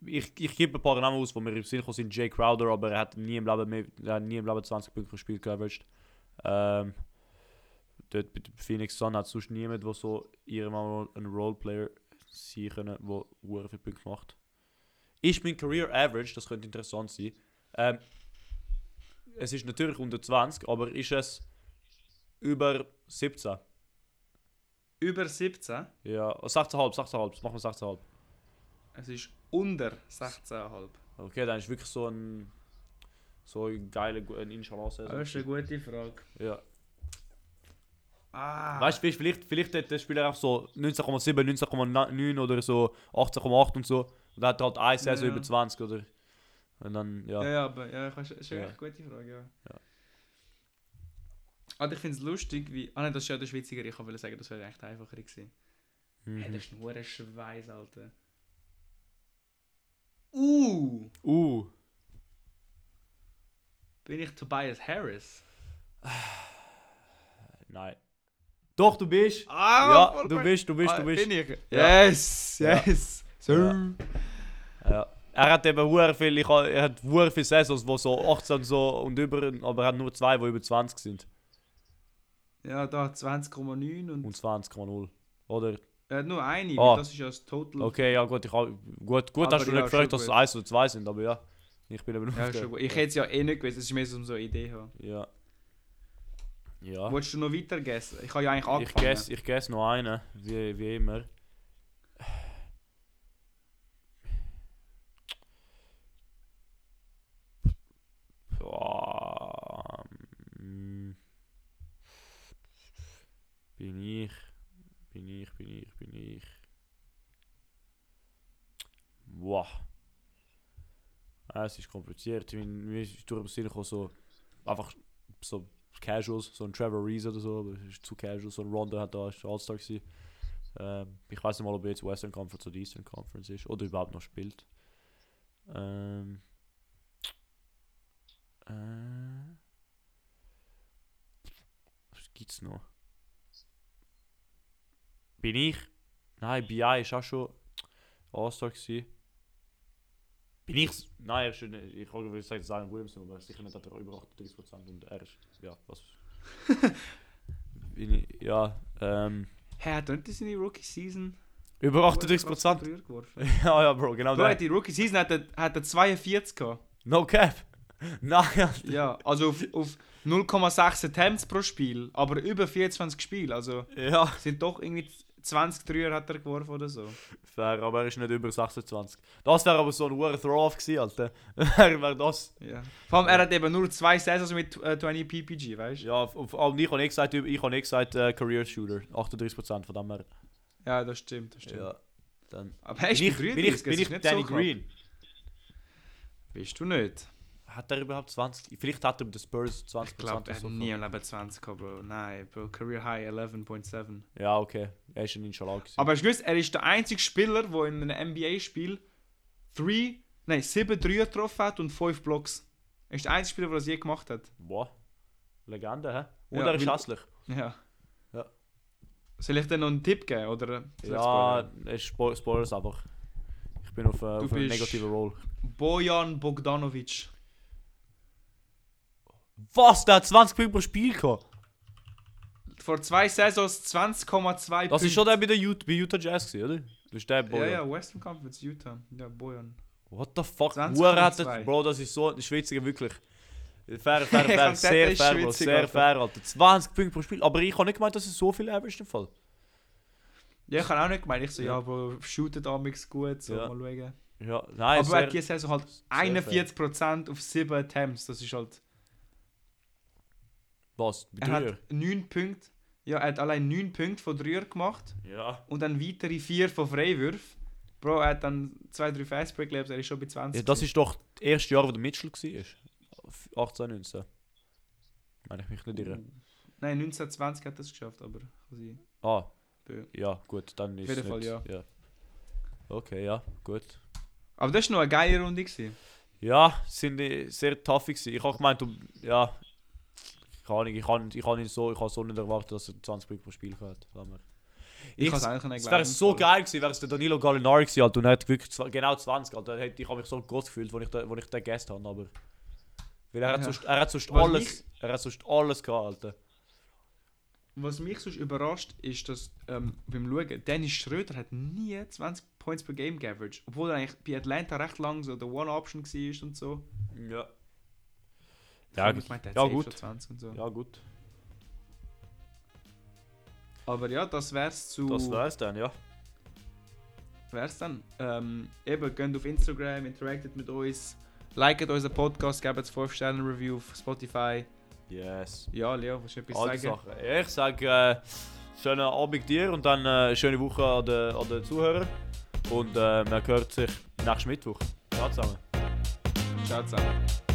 [0.07, 2.14] ich, ich gebe ein paar Namen aus, die mir im Sinn sind.
[2.14, 5.11] Jay Crowder, aber er hat nie im Leben, mehr, er nie im Leben 20 Punkte
[5.11, 5.85] gespielt, geaveraged.
[6.45, 6.95] Ähm,
[8.09, 11.91] dort bei Phoenix Sun hat sonst niemand, der so irgendwann ein Roleplayer
[12.27, 14.37] sein können, der Hure viele Punkte macht.
[15.21, 17.33] Ist mein Career Average, das könnte interessant sein.
[17.77, 17.99] Ähm,
[19.37, 21.48] es ist natürlich unter 20, aber ist es
[22.41, 23.57] über 17?
[25.01, 25.86] Über 17.
[26.05, 27.99] Ja, 16,5, 16,5, machen wir 16,5.
[28.95, 30.89] Es ist unter 16,5.
[31.18, 32.51] Okay, dann ist wirklich so ein
[33.45, 36.12] so ein geiler gu- ein inshallah Das ist eine gute Frage.
[36.39, 36.61] Ja.
[38.32, 38.78] Ah.
[38.80, 43.86] Weißt du, vielleicht, vielleicht hat der Spieler auch so 19,7, 19,9 oder so 18,8 und
[43.86, 44.01] so.
[44.36, 45.32] Und er hat halt eine Saison Ja.
[45.34, 46.05] über 20 oder.
[46.80, 47.43] Und dann, ja.
[47.43, 48.70] Ja, ja, aber ja, das ist eine Ja.
[48.72, 49.39] gute Frage, ja.
[49.70, 49.80] Ja.
[51.79, 52.91] Aber ich finde es lustig, wie.
[52.95, 55.51] Ah nein, das ist ja der Schweizer, ich wollte sagen, das wäre echt einfacher gewesen.
[56.24, 56.43] Mhm.
[56.43, 58.11] Hey, das ist nur ein Schweiß, Alter.
[60.33, 61.11] Uh!
[61.22, 61.70] Uh,
[64.05, 65.43] Bin ich Tobias Harris?
[67.68, 67.95] nein.
[68.76, 69.49] Doch, du bist.
[69.49, 71.29] Ah, ja, du bist, du bist, du bist.
[71.29, 71.59] Bin ich?
[71.70, 72.05] Ja.
[72.05, 73.24] Yes, yes.
[73.39, 73.55] So.
[73.55, 73.95] Ja.
[74.89, 75.07] Ja.
[75.33, 79.01] Er hat eben hure viel, ich, er hat hure viele Saisons, wo so 18 so
[79.01, 81.26] und über, aber er hat nur zwei, die über 20 sind.
[82.65, 84.25] Ja, da 20,9 und.
[84.25, 85.09] Und 20,0
[85.49, 85.79] Oder?
[86.11, 86.97] Er hat nur eine, Ah.
[86.97, 87.83] das ist ja das Total.
[87.83, 88.65] Okay, ja gut, ich ha,
[89.05, 90.37] gut, gut Aber hast du ja, nicht gefragt, dass es gut.
[90.37, 91.41] 1 oder 2 sind, aber ja.
[91.91, 92.81] Ich bin eben Ja, auf der- schon gut.
[92.81, 94.73] Ich hätte es ja eh nicht gewusst, es ist mehr so um so eine Idee
[94.73, 94.91] haben.
[94.99, 95.27] Ja.
[96.81, 97.11] Ja.
[97.13, 98.19] Wolltest du noch weiter guessen?
[98.23, 99.05] Ich habe ja eigentlich Ich angefangen.
[99.07, 101.25] guess, ich guess noch einen, wie, wie immer.
[108.59, 108.98] Boah,
[113.79, 114.33] Bin ich,
[115.12, 116.45] bin ich, bin ich, bin ich.
[119.24, 119.68] Boah.
[121.47, 122.53] Ah, es ist kompliziert.
[122.53, 124.11] Mir ist durch den Sinn gekommen, so
[124.64, 124.93] einfach
[125.41, 125.70] so
[126.01, 128.51] Casuals, so ein Trevor Reese oder so, aber es ist zu casual.
[128.51, 130.03] So ein Rondo hat da ist All-Star gewesen.
[130.79, 133.87] Ähm, ich weiß nicht mal, ob er jetzt Western Conference oder Eastern Conference ist oder
[133.87, 134.66] überhaupt noch spielt.
[135.74, 136.41] Ähm,
[138.66, 139.57] äh,
[142.11, 142.98] was gibt's noch?
[145.41, 145.76] Bin ich?
[146.41, 147.49] Nein, BI ist auch schon
[148.32, 149.07] All-Star gewesen.
[150.66, 150.91] Bin ich?
[151.18, 154.22] Nein, er ist schon, ich habe gesagt, Zion Williamson, aber sicher nicht hat er über
[154.36, 156.03] 38% und er ist, ja, was?
[157.95, 159.47] Bin ich, ja, ähm,
[159.78, 161.36] Hä, hat er nicht seine Rookie-Season?
[161.80, 162.78] über 38%?
[162.78, 163.30] Früher geworfen.
[163.64, 164.55] ja, ja, Bro, genau Bro, der.
[164.57, 166.82] die Rookie-Season hat er, hat er 42 gehabt.
[167.05, 167.55] No cap.
[168.20, 168.70] Nein.
[168.84, 173.55] Ja, also auf, auf 0,6 Attempts pro Spiel, aber über 24 Spiele.
[173.55, 174.26] Also ja.
[174.39, 175.11] sind doch irgendwie
[175.43, 177.09] 20 Dreier hat er geworfen oder so.
[177.45, 179.20] Fair, aber er ist nicht über 26.
[179.45, 181.30] Das wäre aber so ein hoher Throw-Off gewesen, Alter.
[181.57, 182.55] Wäre wär das.
[182.61, 182.82] Ja.
[183.09, 186.07] Vor allem, er hat eben nur zwei Saisons mit äh, 20 PPG, weißt du?
[186.07, 189.01] Ja, auf, und ich habe nicht gesagt, ich habe nicht gesagt äh, Career Shooter.
[189.12, 190.24] 38% von dem her.
[190.86, 191.80] Ja, das stimmt, das stimmt.
[191.80, 191.97] Ja.
[192.51, 192.74] Dann.
[192.82, 194.84] Aber er ist bin ich, 33, bin ich, bin ich nicht Danny so Green?
[196.53, 197.26] Bist du nicht?
[197.69, 198.79] Hat er überhaupt 20?
[198.81, 200.69] Vielleicht hat er bei den Spurs 20% Ich glaube, er hat so.
[200.71, 202.03] nie im Leben 20 gehabt, Bro.
[202.03, 202.69] Nein, Bro.
[202.69, 204.23] Career High 11.7.
[204.39, 204.89] Ja, okay.
[205.14, 205.83] Er ist ein Inshallah.
[205.97, 208.99] Aber hast du gewusst, er ist der einzige Spieler, der in einem NBA-Spiel
[209.75, 212.66] 3, nein, 7 Dreier getroffen hat und 5 Blocks.
[213.11, 214.51] Er ist der einzige Spieler, der das je gemacht hat.
[214.59, 214.91] Boah.
[215.66, 216.25] Legende, hä?
[216.51, 217.21] Und Ja, er ist weil- hässlich.
[217.49, 217.75] Ja.
[218.33, 218.47] Ja.
[219.39, 220.85] Soll ich dir noch einen Tipp geben, oder?
[221.03, 223.05] Ich Ja, Spoilers einfach.
[223.85, 225.33] Ich bin auf, äh, auf einem negativen Roll.
[225.62, 227.29] Bojan Bogdanovic.
[229.75, 230.05] Was?
[230.05, 231.47] Der hat 20 Punkte pro Spiel gehabt?
[232.83, 236.65] Vor zwei Saisons 20,2 Das ist schon der bei, der Ut bei Utah Jazz, gewesen,
[236.71, 236.81] oder?
[237.11, 237.71] Das ist der Ja, Boy.
[237.73, 238.99] ja, Western Conference, Utah.
[239.11, 239.75] Ja, Bojan.
[240.11, 240.75] What the fuck?
[240.75, 240.97] 20,2.
[240.97, 243.13] Hure hat das, Bro, das ist so ein Schweiziger wirklich.
[243.87, 246.43] Fair, fair, fair, sehr ist fair, Bro, sehr fair, Alter.
[246.43, 247.43] 20 Punkte pro Spiel.
[247.43, 249.29] Aber ich habe nicht gemeint, dass es so viel average im Fall.
[250.69, 251.45] Ja, ich habe auch nicht gemeint.
[251.45, 251.75] Ich so, Ja.
[251.75, 253.69] ja, Bro, shootet amix gut, so Ja.
[253.69, 254.13] mal schauen.
[254.41, 256.19] Ja, nein, Aber er hat sehr, diese Saison halt fair.
[256.19, 258.27] 41% auf 7 Attempts.
[258.27, 258.81] Das ist halt.
[260.99, 261.29] Was?
[261.33, 261.73] Bei Er Dreier?
[261.73, 262.69] hat 9 Punkte.
[263.05, 265.65] Ja, er hat allein 9 Punkte von Dreier gemacht Ja.
[265.69, 267.59] und dann weitere 4 von Freiwürfen.
[268.01, 270.61] Bro, er hat dann 2-3 Fastbreak Labs, er ist schon bei 20.
[270.61, 270.65] ja.
[270.65, 273.65] Das ist doch das erste Jahr, wo der Mitchell war.
[273.65, 274.25] 18, 19.
[275.49, 276.19] Meine ich mich nicht irre.
[276.81, 278.41] Nein, 1920 hat er es geschafft, aber.
[278.69, 279.45] quasi- Ah,
[279.89, 279.95] Ja.
[280.15, 281.85] ja, gut, dann ist jeden es Fall, nicht, ja.
[282.89, 283.83] Okay, ja, gut.
[284.57, 285.65] Aber das war noch eine geile Runde.
[285.65, 285.97] Gewesen.
[286.41, 287.19] Ja, sind
[287.53, 288.33] sehr tough gewesen.
[288.35, 288.83] Ich habe gemeint,
[289.23, 289.57] ja,
[290.69, 292.95] keine Ahnung, ich kann, ich kann ihn so, ich habe so nicht erwartet, dass er
[293.03, 294.07] 20 Punkte pro Spiel hat.
[295.16, 298.19] Ich, Ich, kann es wäre so geil gewesen, wäre es der Danilo Gallinari gewesen, Alter,
[298.21, 299.79] und er hat wirklich genau 20, Alter.
[299.99, 302.27] Ich habe mich so groß gefühlt, als ich, da- als ich den gegessen habe, aber...
[303.33, 303.64] Weil er hat Ja.
[303.64, 306.35] sonst, er hat sonst Was alles, mich- er hat sonst alles gehabt, Alter.
[307.81, 312.83] Was mich sonst überrascht, ist, dass ähm, beim Schauen, Dennis Schröder hat nie 20 Points
[312.83, 313.62] per Game geaveraged.
[313.66, 316.83] Obwohl er eigentlich bei Atlanta recht lang so der One-Option war und so.
[317.31, 317.47] Ja.
[318.99, 319.85] Ich Ja, der hat Ja, gut.
[319.85, 320.53] schon 20 und so.
[320.53, 321.01] Ja, gut.
[323.87, 325.09] Aber ja, das wär's zu.
[325.09, 325.91] Das wär's dann, ja.
[327.51, 328.03] wär's dann.
[328.19, 331.17] Ähm, eben, geht auf Instagram, interactet mit uns,
[331.55, 334.65] liket unseren Podcast, gebt 5 Sterne Review auf Spotify.
[335.09, 335.69] Yes.
[335.73, 337.01] Ja, Leo, willst du etwas Alte sagen?
[337.07, 337.25] Sachen.
[337.41, 338.17] Ich sage äh,
[338.83, 342.07] schönen Abend dir und dann äh, schöne Woche an den, an den Zuhörern.
[342.71, 343.91] Und äh, man hört sich
[344.27, 344.79] nächsten Mittwoch.
[345.15, 345.57] Ciao zusammen.
[346.67, 347.48] Ciao zusammen.